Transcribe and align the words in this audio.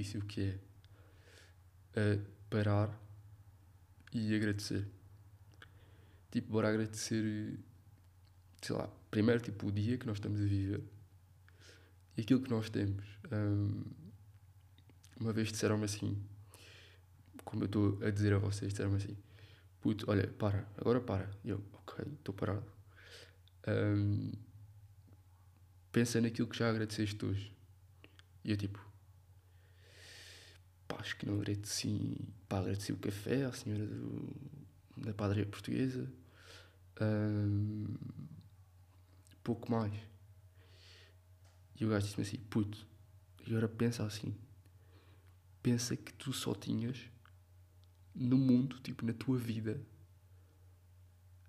exercício 0.00 0.22
que 0.22 0.58
é 1.94 2.14
uh, 2.14 2.26
parar 2.48 2.98
e 4.12 4.34
agradecer. 4.34 4.86
Tipo, 6.30 6.52
bora 6.52 6.68
agradecer, 6.68 7.58
sei 8.62 8.76
lá, 8.76 8.88
primeiro 9.10 9.40
tipo 9.40 9.66
o 9.66 9.72
dia 9.72 9.98
que 9.98 10.06
nós 10.06 10.16
estamos 10.16 10.40
a 10.40 10.44
viver 10.44 10.82
e 12.16 12.22
aquilo 12.22 12.40
que 12.40 12.50
nós 12.50 12.70
temos. 12.70 13.04
Um, 13.30 13.84
uma 15.20 15.32
vez 15.32 15.50
disseram-me 15.52 15.84
assim, 15.84 16.16
como 17.44 17.64
eu 17.64 17.66
estou 17.66 17.98
a 18.02 18.10
dizer 18.10 18.32
a 18.32 18.38
vocês, 18.38 18.72
disseram-me 18.72 18.96
assim, 18.96 19.16
puto, 19.80 20.10
olha, 20.10 20.26
para, 20.26 20.66
agora 20.78 21.00
para. 21.00 21.30
E 21.44 21.50
eu, 21.50 21.62
ok, 21.72 22.04
estou 22.14 22.34
parado. 22.34 22.64
Um, 23.68 24.32
pensa 25.92 26.20
naquilo 26.20 26.48
que 26.48 26.58
já 26.58 26.70
agradeceste 26.70 27.24
hoje. 27.24 27.54
E 28.44 28.50
eu 28.50 28.56
tipo, 28.56 28.89
pá, 30.90 30.96
acho 30.98 31.16
que 31.16 31.24
não 31.24 31.36
agradeci, 31.36 32.16
pá, 32.48 32.58
agradeci 32.58 32.92
o 32.92 32.96
café 32.96 33.44
à 33.44 33.52
senhora 33.52 33.86
do, 33.86 34.36
da 34.96 35.14
padaria 35.14 35.46
portuguesa, 35.46 36.10
um, 37.00 37.86
pouco 39.44 39.70
mais. 39.70 39.94
E 41.78 41.84
o 41.84 41.88
gajo 41.88 42.06
disse-me 42.06 42.26
assim, 42.26 42.38
puto, 42.50 42.86
e 43.46 43.50
agora 43.50 43.68
pensa 43.68 44.04
assim, 44.04 44.34
pensa 45.62 45.96
que 45.96 46.12
tu 46.12 46.32
só 46.32 46.54
tinhas 46.54 46.98
no 48.12 48.36
mundo, 48.36 48.78
tipo, 48.80 49.06
na 49.06 49.12
tua 49.12 49.38
vida, 49.38 49.80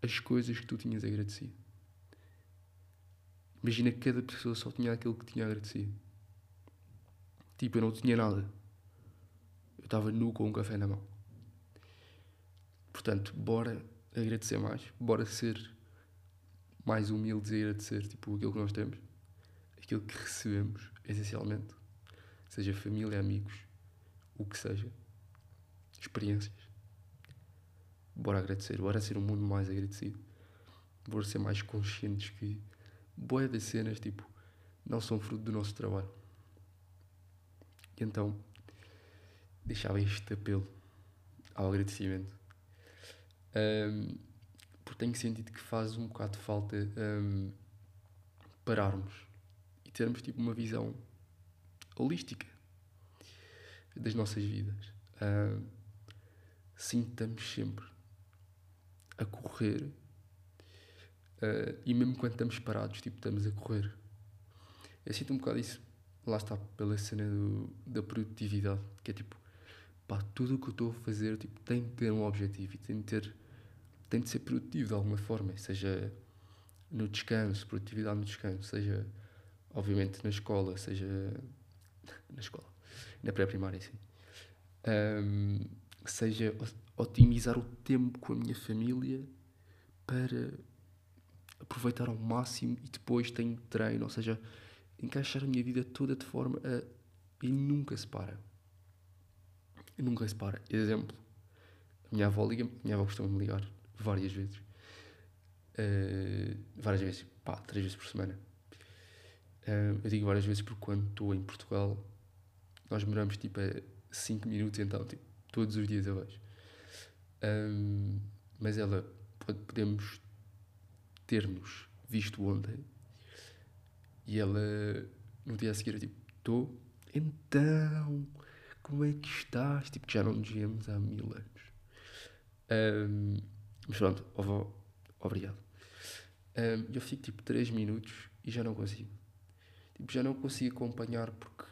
as 0.03 0.19
coisas 0.19 0.59
que 0.59 0.67
tu 0.67 0.77
tinhas 0.77 1.03
agradecido. 1.03 1.53
Imagina 3.63 3.91
que 3.91 3.99
cada 3.99 4.21
pessoa 4.21 4.55
só 4.55 4.71
tinha 4.71 4.93
aquilo 4.93 5.15
que 5.15 5.25
tinha 5.25 5.45
agradecido. 5.45 5.93
Tipo, 7.57 7.77
eu 7.77 7.81
não 7.81 7.91
tinha 7.91 8.17
nada. 8.17 8.60
Estava 9.91 10.09
nu 10.09 10.31
com 10.31 10.47
um 10.47 10.53
café 10.53 10.77
na 10.77 10.87
mão. 10.87 11.03
Portanto, 12.93 13.33
bora 13.35 13.85
agradecer 14.15 14.57
mais. 14.57 14.81
Bora 14.97 15.25
ser 15.25 15.69
mais 16.85 17.09
humildes 17.09 17.51
e 17.51 17.55
agradecer 17.55 18.07
tipo, 18.07 18.37
aquilo 18.37 18.53
que 18.53 18.59
nós 18.59 18.71
temos. 18.71 18.97
Aquilo 19.77 19.99
que 19.99 20.17
recebemos, 20.17 20.89
essencialmente. 21.03 21.75
Seja 22.47 22.73
família, 22.73 23.19
amigos, 23.19 23.53
o 24.37 24.45
que 24.45 24.57
seja. 24.57 24.89
Experiências. 25.99 26.55
Bora 28.15 28.39
agradecer. 28.39 28.77
Bora 28.77 29.01
ser 29.01 29.17
um 29.17 29.21
mundo 29.21 29.43
mais 29.43 29.69
agradecido. 29.69 30.17
Bora 31.05 31.25
ser 31.25 31.39
mais 31.39 31.61
conscientes 31.61 32.29
que 32.29 32.61
boé 33.17 33.45
das 33.45 33.63
cenas, 33.63 33.99
tipo, 33.99 34.25
não 34.85 35.01
são 35.01 35.19
fruto 35.19 35.43
do 35.43 35.51
nosso 35.51 35.75
trabalho. 35.75 36.09
E 37.99 38.05
então, 38.05 38.39
deixava 39.65 39.99
este 39.99 40.33
apelo 40.33 40.67
ao 41.55 41.69
agradecimento. 41.69 42.33
Um, 43.55 44.17
porque 44.83 44.99
tenho 44.99 45.15
sentido 45.15 45.51
que 45.51 45.59
faz 45.59 45.97
um 45.97 46.07
bocado 46.07 46.37
de 46.37 46.43
falta 46.43 46.75
um, 46.97 47.51
pararmos 48.63 49.13
e 49.85 49.91
termos 49.91 50.21
tipo 50.21 50.39
uma 50.39 50.53
visão 50.53 50.93
holística 51.95 52.47
das 53.95 54.15
nossas 54.15 54.43
vidas. 54.43 54.93
Um, 55.21 55.65
sintamos 56.75 57.53
sempre 57.53 57.85
a 59.17 59.25
correr 59.25 59.91
Uh, 61.41 61.75
e 61.87 61.93
mesmo 61.95 62.15
quando 62.15 62.33
estamos 62.33 62.59
parados, 62.59 63.01
tipo, 63.01 63.17
estamos 63.17 63.47
a 63.47 63.51
correr. 63.51 63.91
Eu 65.03 65.11
sinto 65.11 65.33
um 65.33 65.37
bocado 65.37 65.57
isso, 65.57 65.81
lá 66.25 66.37
está, 66.37 66.55
pela 66.77 66.95
cena 66.99 67.27
do, 67.27 67.67
da 67.83 68.03
produtividade, 68.03 68.79
que 69.03 69.09
é 69.09 69.13
tipo, 69.13 69.35
pá, 70.11 70.21
tudo 70.35 70.55
o 70.55 70.59
que 70.59 70.67
eu 70.67 70.71
estou 70.71 70.91
a 70.91 70.93
fazer 71.05 71.37
tipo, 71.37 71.57
tem 71.61 71.83
de 71.83 71.89
ter 71.91 72.11
um 72.11 72.25
objetivo 72.25 72.75
e 72.75 72.77
tem 72.77 72.97
de, 72.97 73.03
ter, 73.03 73.33
tem 74.09 74.19
de 74.19 74.29
ser 74.29 74.39
produtivo 74.39 74.89
de 74.89 74.93
alguma 74.93 75.15
forma, 75.15 75.55
seja 75.55 76.11
no 76.91 77.07
descanso, 77.07 77.65
produtividade 77.65 78.19
no 78.19 78.25
descanso, 78.25 78.63
seja, 78.63 79.07
obviamente, 79.73 80.21
na 80.21 80.29
escola, 80.29 80.77
seja 80.77 81.07
na 82.29 82.41
escola, 82.41 82.67
na 83.23 83.31
pré-primária, 83.31 83.79
sim. 83.79 83.93
Um, 84.85 85.61
seja 86.05 86.53
otimizar 86.97 87.57
o 87.57 87.63
tempo 87.63 88.19
com 88.19 88.33
a 88.33 88.35
minha 88.35 88.55
família 88.55 89.25
para 90.05 90.51
aproveitar 91.57 92.09
ao 92.09 92.17
máximo 92.17 92.77
e 92.83 92.89
depois 92.89 93.31
tenho 93.31 93.55
treino, 93.69 94.03
ou 94.03 94.09
seja, 94.09 94.37
encaixar 95.01 95.45
a 95.45 95.47
minha 95.47 95.63
vida 95.63 95.85
toda 95.85 96.17
de 96.17 96.25
forma 96.25 96.59
a. 96.65 96.83
e 97.45 97.49
nunca 97.49 97.95
se 97.95 98.05
para. 98.05 98.50
E 99.97 100.01
nunca 100.01 100.27
se 100.27 100.35
para. 100.35 100.61
Exemplo, 100.69 101.15
a 102.11 102.15
minha 102.15 102.27
avó 102.27 102.47
liga-me, 102.47 102.71
minha 102.83 102.95
avó 102.95 103.05
costuma 103.05 103.29
me 103.29 103.39
ligar 103.39 103.67
várias 103.97 104.31
vezes. 104.31 104.57
Uh, 105.77 106.57
várias 106.75 107.01
vezes, 107.01 107.25
pá, 107.43 107.55
três 107.57 107.85
vezes 107.85 107.97
por 107.97 108.07
semana. 108.07 108.37
Uh, 109.67 109.99
eu 110.03 110.09
digo 110.09 110.25
várias 110.25 110.45
vezes 110.45 110.61
porque 110.61 110.79
quando 110.79 111.07
estou 111.09 111.33
em 111.33 111.41
Portugal, 111.41 111.97
nós 112.89 113.03
moramos 113.03 113.37
tipo 113.37 113.59
a 113.59 113.81
5 114.11 114.47
minutos, 114.47 114.79
então 114.79 115.05
tipo, 115.05 115.23
todos 115.51 115.75
os 115.75 115.87
dias 115.87 116.05
eu 116.05 116.23
vejo. 116.23 116.39
Um, 117.43 118.19
mas 118.59 118.77
ela, 118.77 119.05
podemos 119.39 120.21
ter-nos 121.25 121.87
visto 122.07 122.43
ontem 122.45 122.83
e 124.27 124.37
ela 124.37 124.59
no 125.45 125.57
dia 125.57 125.71
a 125.71 125.73
seguir 125.73 125.97
tipo, 125.97 126.13
estou, 126.37 126.77
então, 127.13 128.27
como 128.81 129.05
é 129.05 129.13
que 129.13 129.27
estás? 129.27 129.89
Tipo, 129.89 130.07
que 130.07 130.13
já 130.13 130.23
não 130.23 130.33
nos 130.33 130.49
víamos 130.49 130.89
há 130.89 130.99
mil 130.99 131.25
anos. 131.25 131.61
Um, 132.69 133.35
mas 133.87 133.97
pronto, 133.97 134.25
avó, 134.37 134.71
obrigado. 135.19 135.57
Um, 136.57 136.93
eu 136.93 137.01
fico 137.01 137.23
tipo 137.23 137.43
3 137.43 137.69
minutos 137.69 138.13
e 138.43 138.51
já 138.51 138.63
não 138.63 138.73
consigo. 138.73 139.09
Tipo, 139.95 140.11
já 140.11 140.23
não 140.23 140.33
consigo 140.33 140.75
acompanhar 140.75 141.31
porque 141.31 141.65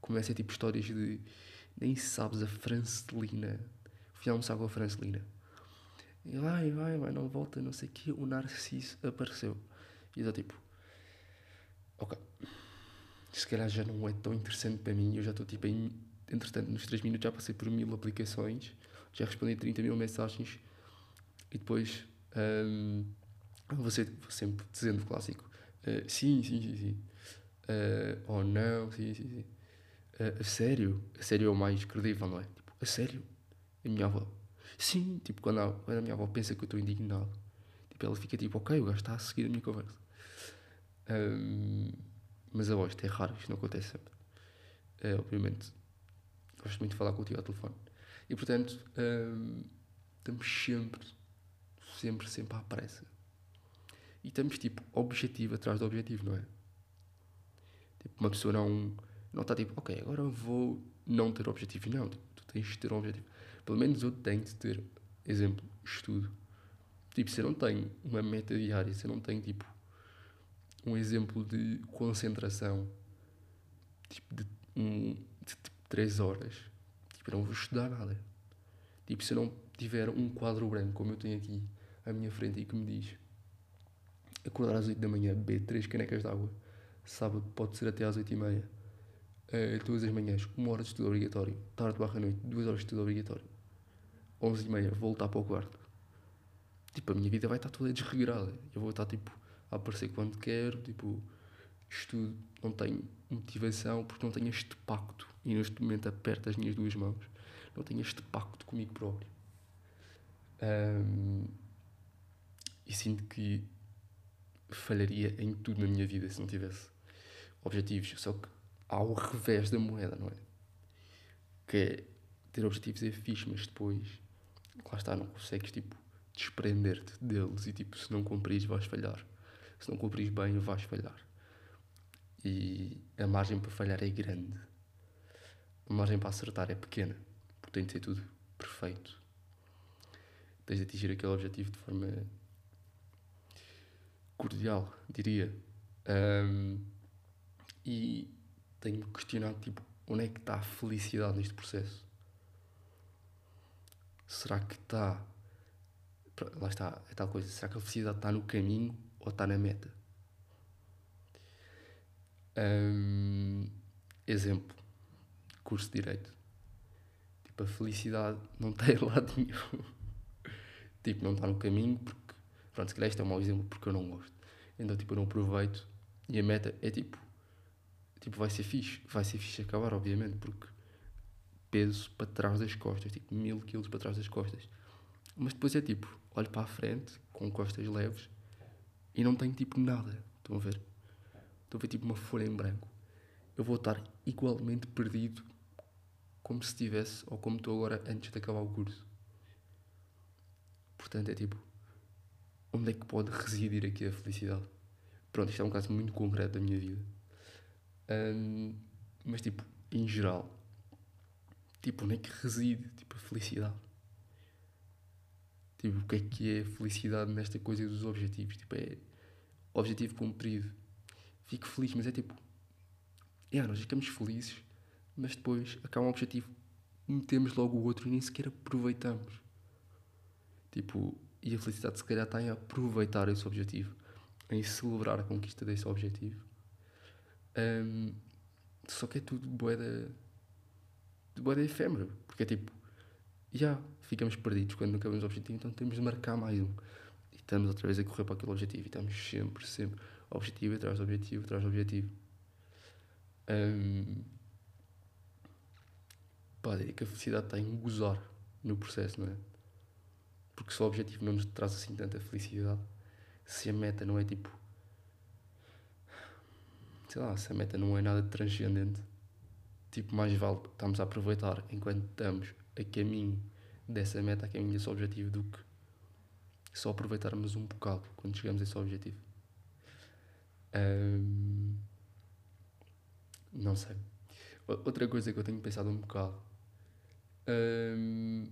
começa 0.00 0.34
tipo 0.34 0.52
histórias 0.52 0.84
de 0.84 1.20
nem 1.80 1.94
sabes 1.96 2.42
a 2.42 2.46
Francelina. 2.46 3.60
Fui 4.14 4.30
almoçar 4.30 4.56
com 4.56 4.64
a 4.64 4.68
Francelina 4.68 5.24
e 6.28 6.38
vai, 6.38 6.70
vai, 6.72 6.98
vai, 6.98 7.12
não 7.12 7.28
volta, 7.28 7.62
não 7.62 7.72
sei 7.72 7.88
o 7.88 7.92
quê. 7.92 8.12
O 8.12 8.26
Narciso 8.26 8.98
apareceu. 9.06 9.56
E 10.16 10.22
eu 10.22 10.32
tipo, 10.32 10.60
ok, 11.98 12.18
se 13.32 13.46
calhar 13.46 13.68
já 13.68 13.84
não 13.84 14.08
é 14.08 14.12
tão 14.12 14.34
interessante 14.34 14.78
para 14.78 14.92
mim. 14.92 15.16
Eu 15.16 15.22
já 15.22 15.30
estou 15.30 15.46
tipo 15.46 15.66
em, 15.68 15.90
entretanto, 16.30 16.70
nos 16.70 16.86
3 16.86 17.02
minutos 17.02 17.24
já 17.24 17.32
passei 17.32 17.54
por 17.54 17.70
mil 17.70 17.92
aplicações, 17.94 18.72
já 19.12 19.24
respondi 19.24 19.56
30 19.56 19.82
mil 19.82 19.96
mensagens 19.96 20.58
e 21.50 21.58
depois 21.58 22.04
um, 22.36 23.04
vou 23.72 23.90
sempre 23.90 24.66
dizendo 24.72 25.02
o 25.02 25.06
clássico: 25.06 25.44
uh, 25.44 26.08
sim, 26.10 26.42
sim, 26.42 26.60
sim, 26.60 26.76
sim. 26.76 27.02
Uh, 27.68 28.22
ou 28.26 28.40
oh, 28.40 28.44
não, 28.44 28.92
sim, 28.92 29.12
sim, 29.14 29.28
sim. 29.28 29.44
Uh, 30.20 30.40
a 30.40 30.44
sério? 30.44 31.02
A 31.18 31.22
sério 31.22 31.48
é 31.48 31.50
o 31.50 31.54
mais 31.54 31.84
credível, 31.84 32.28
não 32.28 32.40
é? 32.40 32.44
Tipo, 32.44 32.72
a 32.80 32.86
sério? 32.86 33.22
A 33.84 33.88
minha 33.88 34.06
avó 34.06 34.26
Sim, 34.78 35.20
tipo, 35.24 35.40
quando 35.40 35.60
a, 35.60 35.72
quando 35.72 35.98
a 35.98 36.00
minha 36.02 36.14
avó 36.14 36.26
pensa 36.26 36.54
que 36.54 36.62
eu 36.62 36.66
estou 36.66 36.78
indignado, 36.78 37.30
tipo, 37.90 38.04
ela 38.04 38.14
fica 38.16 38.36
tipo, 38.36 38.58
ok, 38.58 38.80
o 38.80 38.84
gajo 38.84 38.98
está 38.98 39.14
a 39.14 39.18
seguir 39.18 39.46
a 39.46 39.48
minha 39.48 39.62
conversa. 39.62 39.94
Um, 41.08 41.92
mas 42.52 42.70
a 42.70 42.74
voz, 42.74 42.90
isto 42.90 43.04
é 43.04 43.08
raro, 43.08 43.34
isto 43.38 43.48
não 43.48 43.56
acontece 43.56 43.90
sempre. 43.92 44.12
É, 45.00 45.14
obviamente, 45.14 45.72
gosto 46.66 46.80
muito 46.80 46.92
de 46.92 46.98
falar 46.98 47.12
contigo 47.12 47.38
ao 47.38 47.44
telefone. 47.44 47.74
E 48.28 48.34
portanto, 48.34 48.78
um, 48.98 49.62
estamos 50.18 50.64
sempre, 50.64 51.06
sempre, 51.98 52.28
sempre 52.28 52.56
à 52.56 52.60
pressa. 52.60 53.06
E 54.24 54.28
estamos 54.28 54.58
tipo 54.58 54.82
objetivo 54.92 55.54
atrás 55.54 55.78
do 55.78 55.86
objetivo, 55.86 56.24
não 56.24 56.36
é? 56.36 56.42
Tipo, 58.02 58.14
uma 58.18 58.30
pessoa 58.30 58.52
não, 58.52 58.92
não 59.32 59.42
está 59.42 59.54
tipo, 59.54 59.72
ok, 59.76 60.00
agora 60.00 60.24
vou 60.24 60.82
não 61.06 61.32
ter 61.32 61.48
objetivo. 61.48 61.88
Não, 61.90 62.08
tipo, 62.08 62.22
tu 62.34 62.44
tens 62.46 62.66
de 62.66 62.78
ter 62.78 62.92
um 62.92 62.98
objetivo. 62.98 63.26
Pelo 63.64 63.78
menos 63.78 64.02
eu 64.02 64.10
tenho 64.10 64.42
de 64.42 64.54
ter, 64.56 64.82
exemplo, 65.24 65.64
estudo. 65.84 66.30
Tipo, 67.14 67.30
se 67.30 67.40
eu 67.40 67.44
não 67.44 67.54
tenho 67.54 67.90
uma 68.04 68.22
meta 68.22 68.56
diária, 68.56 68.92
se 68.92 69.04
eu 69.04 69.08
não 69.08 69.20
tenho, 69.20 69.40
tipo, 69.40 69.64
um 70.84 70.96
exemplo 70.96 71.44
de 71.44 71.78
concentração, 71.92 72.88
tipo, 74.08 74.34
de, 74.34 74.46
um, 74.76 75.14
de 75.14 75.56
tipo, 75.56 75.75
3 75.88 76.20
horas, 76.20 76.54
tipo, 77.14 77.30
eu 77.30 77.38
não 77.38 77.44
vou 77.44 77.52
estudar 77.52 77.88
nada. 77.88 78.18
Tipo, 79.06 79.22
se 79.22 79.32
eu 79.32 79.36
não 79.36 79.52
tiver 79.76 80.08
um 80.08 80.28
quadro 80.28 80.66
branco, 80.68 80.92
como 80.92 81.12
eu 81.12 81.16
tenho 81.16 81.36
aqui 81.36 81.62
à 82.04 82.12
minha 82.12 82.30
frente 82.30 82.60
e 82.60 82.64
que 82.64 82.74
me 82.74 82.84
diz 82.84 83.16
acordar 84.44 84.76
às 84.76 84.86
8 84.86 84.98
da 84.98 85.08
manhã, 85.08 85.34
beber 85.34 85.60
3 85.64 85.86
canecas 85.86 86.22
de 86.22 86.28
água, 86.28 86.50
sábado 87.04 87.44
pode 87.54 87.76
ser 87.76 87.88
até 87.88 88.04
às 88.04 88.16
8 88.16 88.32
e 88.32 88.36
meia, 88.36 88.70
uh, 89.48 89.84
todas 89.84 90.04
as 90.04 90.10
manhãs, 90.10 90.48
uma 90.56 90.70
hora 90.70 90.82
de 90.82 90.88
estudo 90.88 91.06
obrigatório, 91.06 91.56
tarde 91.74 91.98
barra 91.98 92.20
noite, 92.20 92.38
duas 92.44 92.66
horas 92.66 92.80
de 92.80 92.84
estudo 92.86 93.02
obrigatório 93.02 93.56
11 94.40 94.66
e 94.66 94.70
meia, 94.70 94.90
voltar 94.90 95.28
para 95.28 95.40
o 95.40 95.44
quarto. 95.44 95.78
Tipo, 96.92 97.12
a 97.12 97.14
minha 97.14 97.30
vida 97.30 97.48
vai 97.48 97.56
estar 97.56 97.70
toda 97.70 97.92
desregrada. 97.92 98.52
Eu 98.74 98.80
vou 98.80 98.90
estar, 98.90 99.06
tipo, 99.06 99.30
a 99.70 99.76
aparecer 99.76 100.08
quando 100.08 100.36
quero, 100.38 100.80
tipo, 100.82 101.22
estudo, 101.88 102.36
não 102.62 102.72
tenho 102.72 103.02
motivação 103.30 104.04
porque 104.04 104.24
não 104.24 104.32
tenho 104.32 104.48
este 104.48 104.76
pacto. 104.78 105.28
E 105.44 105.54
neste 105.54 105.80
momento 105.80 106.08
aperto 106.08 106.48
as 106.48 106.56
minhas 106.56 106.74
duas 106.74 106.94
mãos. 106.94 107.24
Não 107.76 107.84
tenho 107.84 108.00
este 108.00 108.22
pacto 108.22 108.64
comigo 108.66 108.92
próprio. 108.92 109.30
Um, 110.62 111.44
e 112.86 112.94
sinto 112.94 113.24
que 113.24 113.62
falharia 114.70 115.34
em 115.38 115.54
tudo 115.54 115.80
na 115.80 115.86
minha 115.86 116.06
vida 116.06 116.28
se 116.28 116.40
não 116.40 116.46
tivesse 116.46 116.88
objetivos. 117.62 118.14
Só 118.20 118.32
que 118.32 118.48
há 118.88 119.00
o 119.00 119.14
revés 119.14 119.70
da 119.70 119.78
moeda, 119.78 120.16
não 120.16 120.28
é? 120.28 120.36
Que 121.66 121.76
é 121.76 122.04
ter 122.52 122.64
objetivos 122.64 123.02
é 123.02 123.10
fixe, 123.10 123.48
mas 123.48 123.66
depois, 123.66 124.08
lá 124.90 124.98
está, 124.98 125.14
não 125.14 125.26
consegues 125.26 125.70
tipo 125.72 125.96
desprender-te 126.34 127.12
deles 127.22 127.66
e 127.66 127.72
tipo, 127.72 127.96
se 127.98 128.12
não 128.12 128.22
cumprires 128.22 128.64
vais 128.64 128.84
falhar. 128.84 129.24
Se 129.80 129.90
não 129.90 129.96
cumprires 129.96 130.32
bem, 130.32 130.58
vais 130.58 130.82
falhar. 130.82 131.25
E 132.48 132.96
a 133.18 133.26
margem 133.26 133.58
para 133.58 133.72
falhar 133.72 134.00
é 134.04 134.08
grande. 134.08 134.56
A 135.90 135.92
margem 135.92 136.16
para 136.16 136.28
acertar 136.28 136.70
é 136.70 136.76
pequena, 136.76 137.16
porque 137.60 137.72
tem 137.72 137.84
de 137.84 137.90
ser 137.90 137.98
tudo 137.98 138.22
perfeito. 138.56 139.20
Tens 140.64 140.76
de 140.76 140.84
atingir 140.84 141.10
aquele 141.10 141.32
objetivo 141.32 141.72
de 141.72 141.78
forma 141.78 142.06
cordial, 144.36 144.96
diria. 145.08 145.52
Um, 146.08 146.78
e 147.84 148.32
tenho-me 148.78 149.10
questionado, 149.12 149.58
tipo, 149.58 149.82
onde 150.06 150.26
é 150.26 150.28
que 150.28 150.38
está 150.38 150.54
a 150.54 150.62
felicidade 150.62 151.36
neste 151.36 151.52
processo? 151.52 152.06
Será 154.28 154.60
que 154.60 154.76
está... 154.76 155.20
Lá 156.60 156.68
está, 156.68 157.02
é 157.10 157.14
tal 157.14 157.26
coisa. 157.26 157.48
Será 157.48 157.68
que 157.68 157.78
a 157.78 157.80
felicidade 157.80 158.18
está 158.18 158.30
no 158.30 158.42
caminho 158.42 158.96
ou 159.18 159.30
está 159.30 159.48
na 159.48 159.58
meta? 159.58 159.95
Um, 162.56 163.66
exemplo. 164.26 164.76
Curso 165.62 165.90
de 165.90 166.00
Direito. 166.00 166.32
Tipo, 167.44 167.64
a 167.64 167.66
felicidade 167.66 168.38
não 168.58 168.70
está 168.70 168.90
em 168.90 168.98
lado 168.98 169.32
nenhum. 169.36 169.84
tipo, 171.02 171.24
não 171.24 171.34
está 171.34 171.46
no 171.46 171.56
caminho 171.56 171.98
porque... 171.98 172.34
Pronto, 172.72 172.88
se 172.88 172.94
calhar 172.94 173.08
este 173.08 173.20
é 173.20 173.24
um 173.24 173.28
mau 173.28 173.40
exemplo 173.40 173.64
porque 173.64 173.88
eu 173.88 173.92
não 173.92 174.06
gosto. 174.08 174.32
Então, 174.78 174.96
tipo, 174.96 175.14
eu 175.14 175.16
não 175.16 175.24
aproveito. 175.24 175.86
E 176.28 176.38
a 176.38 176.42
meta 176.42 176.74
é 176.82 176.90
tipo 176.90 177.16
tipo, 178.26 178.38
vai 178.38 178.50
ser 178.50 178.64
fixe. 178.64 179.00
Vai 179.08 179.24
ser 179.24 179.38
fixe 179.38 179.62
acabar, 179.62 179.94
obviamente, 179.94 180.36
porque 180.38 180.66
peso 181.70 182.10
para 182.12 182.26
trás 182.26 182.58
das 182.58 182.74
costas, 182.74 183.12
tipo, 183.12 183.34
mil 183.34 183.60
quilos 183.60 183.88
para 183.88 184.00
trás 184.00 184.16
das 184.16 184.28
costas. 184.28 184.68
Mas 185.36 185.52
depois 185.52 185.74
é 185.76 185.80
tipo, 185.80 186.08
olho 186.34 186.50
para 186.50 186.62
a 186.62 186.66
frente, 186.66 187.12
com 187.32 187.50
costas 187.50 187.86
leves, 187.86 188.28
e 189.14 189.22
não 189.22 189.34
tenho 189.34 189.52
tipo 189.52 189.78
nada. 189.78 190.24
Estão 190.38 190.56
a 190.56 190.58
ver? 190.58 190.80
Estão 191.76 191.78
a 191.78 191.82
ver 191.82 191.88
tipo 191.88 192.06
uma 192.06 192.16
folha 192.16 192.44
em 192.44 192.56
branco. 192.56 192.88
Eu 193.54 193.62
vou 193.62 193.76
estar 193.76 194.02
igualmente 194.24 194.86
perdido 194.86 195.44
como 196.42 196.62
se 196.62 196.70
estivesse, 196.70 197.22
ou 197.26 197.36
como 197.36 197.56
estou 197.56 197.76
agora 197.76 198.02
antes 198.10 198.30
de 198.30 198.38
acabar 198.38 198.60
o 198.60 198.68
curso. 198.68 199.04
Portanto, 200.96 201.28
é 201.30 201.34
tipo, 201.34 201.62
onde 202.72 202.92
é 202.92 202.94
que 202.94 203.04
pode 203.04 203.30
residir 203.30 203.84
aqui 203.84 204.06
a 204.06 204.12
felicidade? 204.12 204.64
Pronto, 205.30 205.50
isto 205.50 205.60
é 205.60 205.64
um 205.66 205.70
caso 205.70 205.92
muito 205.92 206.14
concreto 206.14 206.54
da 206.54 206.60
minha 206.60 206.78
vida. 206.78 207.04
Um, 208.08 208.74
mas, 209.22 209.42
tipo, 209.42 209.62
em 209.92 210.08
geral, 210.08 210.48
tipo, 211.82 212.04
onde 212.04 212.14
é 212.14 212.18
que 212.18 212.30
reside 212.42 212.88
tipo, 212.96 213.16
a 213.16 213.18
felicidade? 213.18 213.76
Tipo, 215.76 215.98
o 215.98 216.04
que 216.06 216.16
é 216.16 216.20
que 216.20 216.58
é 216.58 216.64
felicidade 216.64 217.30
nesta 217.30 217.58
coisa 217.58 217.86
dos 217.86 218.02
objetivos? 218.02 218.56
Tipo, 218.56 218.76
é 218.76 218.96
objetivo 219.74 220.14
cumprido. 220.14 220.85
Fico 221.46 221.66
feliz, 221.66 221.94
mas 221.94 222.06
é 222.06 222.12
tipo, 222.12 222.34
yeah, 223.52 223.68
nós 223.68 223.80
ficamos 223.80 224.08
felizes, 224.08 224.56
mas 225.16 225.36
depois 225.36 225.78
acaba 225.84 226.06
um 226.06 226.10
objetivo, 226.10 226.48
metemos 227.06 227.54
logo 227.54 227.76
o 227.76 227.84
outro 227.84 228.08
e 228.08 228.10
nem 228.10 228.20
sequer 228.20 228.48
aproveitamos. 228.48 229.40
Tipo, 230.72 231.16
e 231.42 231.54
a 231.54 231.58
felicidade 231.58 231.98
se 231.98 232.04
calhar 232.04 232.26
está 232.26 232.42
em 232.42 232.50
aproveitar 232.50 233.28
esse 233.28 233.46
objetivo, 233.46 233.94
em 234.50 234.62
celebrar 234.62 235.20
a 235.20 235.22
conquista 235.22 235.64
desse 235.64 235.86
objetivo 235.86 236.46
um, 237.56 238.12
só 238.86 239.06
que 239.06 239.18
é 239.18 239.20
tudo 239.20 239.48
boeda. 239.48 240.10
boeda 241.36 241.62
efêmero. 241.62 242.12
Porque 242.26 242.42
é 242.42 242.46
tipo. 242.46 242.70
Já, 243.52 243.80
ficamos 244.02 244.36
perdidos 244.36 244.74
quando 244.74 244.90
não 244.90 244.98
acabamos 244.98 245.22
o 245.22 245.26
objetivo, 245.26 245.56
então 245.56 245.70
temos 245.70 245.94
de 245.94 246.02
marcar 246.02 246.36
mais 246.36 246.60
um. 246.60 246.68
Estamos 247.46 247.68
outra 247.68 247.86
vez 247.86 247.96
a 248.00 248.04
correr 248.04 248.24
para 248.24 248.34
aquele 248.34 248.50
objetivo. 248.50 248.82
E 248.82 248.86
estamos 248.88 249.30
sempre, 249.30 249.64
sempre. 249.64 250.00
Objetivo 250.28 250.74
atrás 250.74 250.96
de 250.96 251.02
objetivo, 251.02 251.44
atrás 251.44 251.62
de 251.62 251.68
objetivo. 251.68 252.10
Um, 253.48 254.24
pá, 256.60 256.76
diria 256.76 256.92
que 256.92 257.04
a 257.04 257.06
felicidade 257.06 257.46
está 257.46 257.56
em 257.56 257.76
gozar 257.76 258.20
no 258.64 258.76
processo, 258.76 259.20
não 259.20 259.28
é? 259.28 259.36
Porque 260.56 260.72
se 260.72 260.82
o 260.82 260.86
objetivo 260.86 261.24
não 261.24 261.34
nos 261.34 261.46
traz 261.46 261.72
assim 261.72 261.94
tanta 261.94 262.18
felicidade, 262.18 262.80
se 263.44 263.70
a 263.70 263.72
meta 263.72 264.04
não 264.04 264.18
é 264.18 264.24
tipo 264.24 264.50
sei 267.08 267.22
lá, 267.22 267.36
se 267.36 267.52
a 267.52 267.54
meta 267.54 267.78
não 267.78 267.96
é 267.96 268.02
nada 268.02 268.20
de 268.20 268.28
transcendente, 268.28 269.00
tipo, 269.90 270.14
mais 270.14 270.36
vale 270.36 270.58
estamos 270.66 271.00
a 271.00 271.04
aproveitar 271.04 271.64
enquanto 271.70 272.04
estamos 272.04 272.48
a 272.78 272.84
caminho 272.84 273.40
dessa 273.88 274.20
meta, 274.20 274.46
a 274.46 274.48
caminho 274.48 274.72
desse 274.72 274.90
objetivo, 274.90 275.30
do 275.30 275.42
que 275.44 275.58
só 276.78 276.90
aproveitarmos 276.90 277.56
um 277.56 277.66
bocado 277.66 278.02
quando 278.16 278.36
chegamos 278.36 278.60
a 278.60 278.64
esse 278.64 278.76
objetivo. 278.76 279.16
Um, 280.74 281.76
não 283.52 283.76
sei. 283.76 283.96
Outra 284.66 285.06
coisa 285.08 285.32
que 285.32 285.38
eu 285.38 285.44
tenho 285.44 285.60
pensado 285.60 285.88
um 285.88 285.96
bocado. 285.96 286.34
Um, 287.48 288.50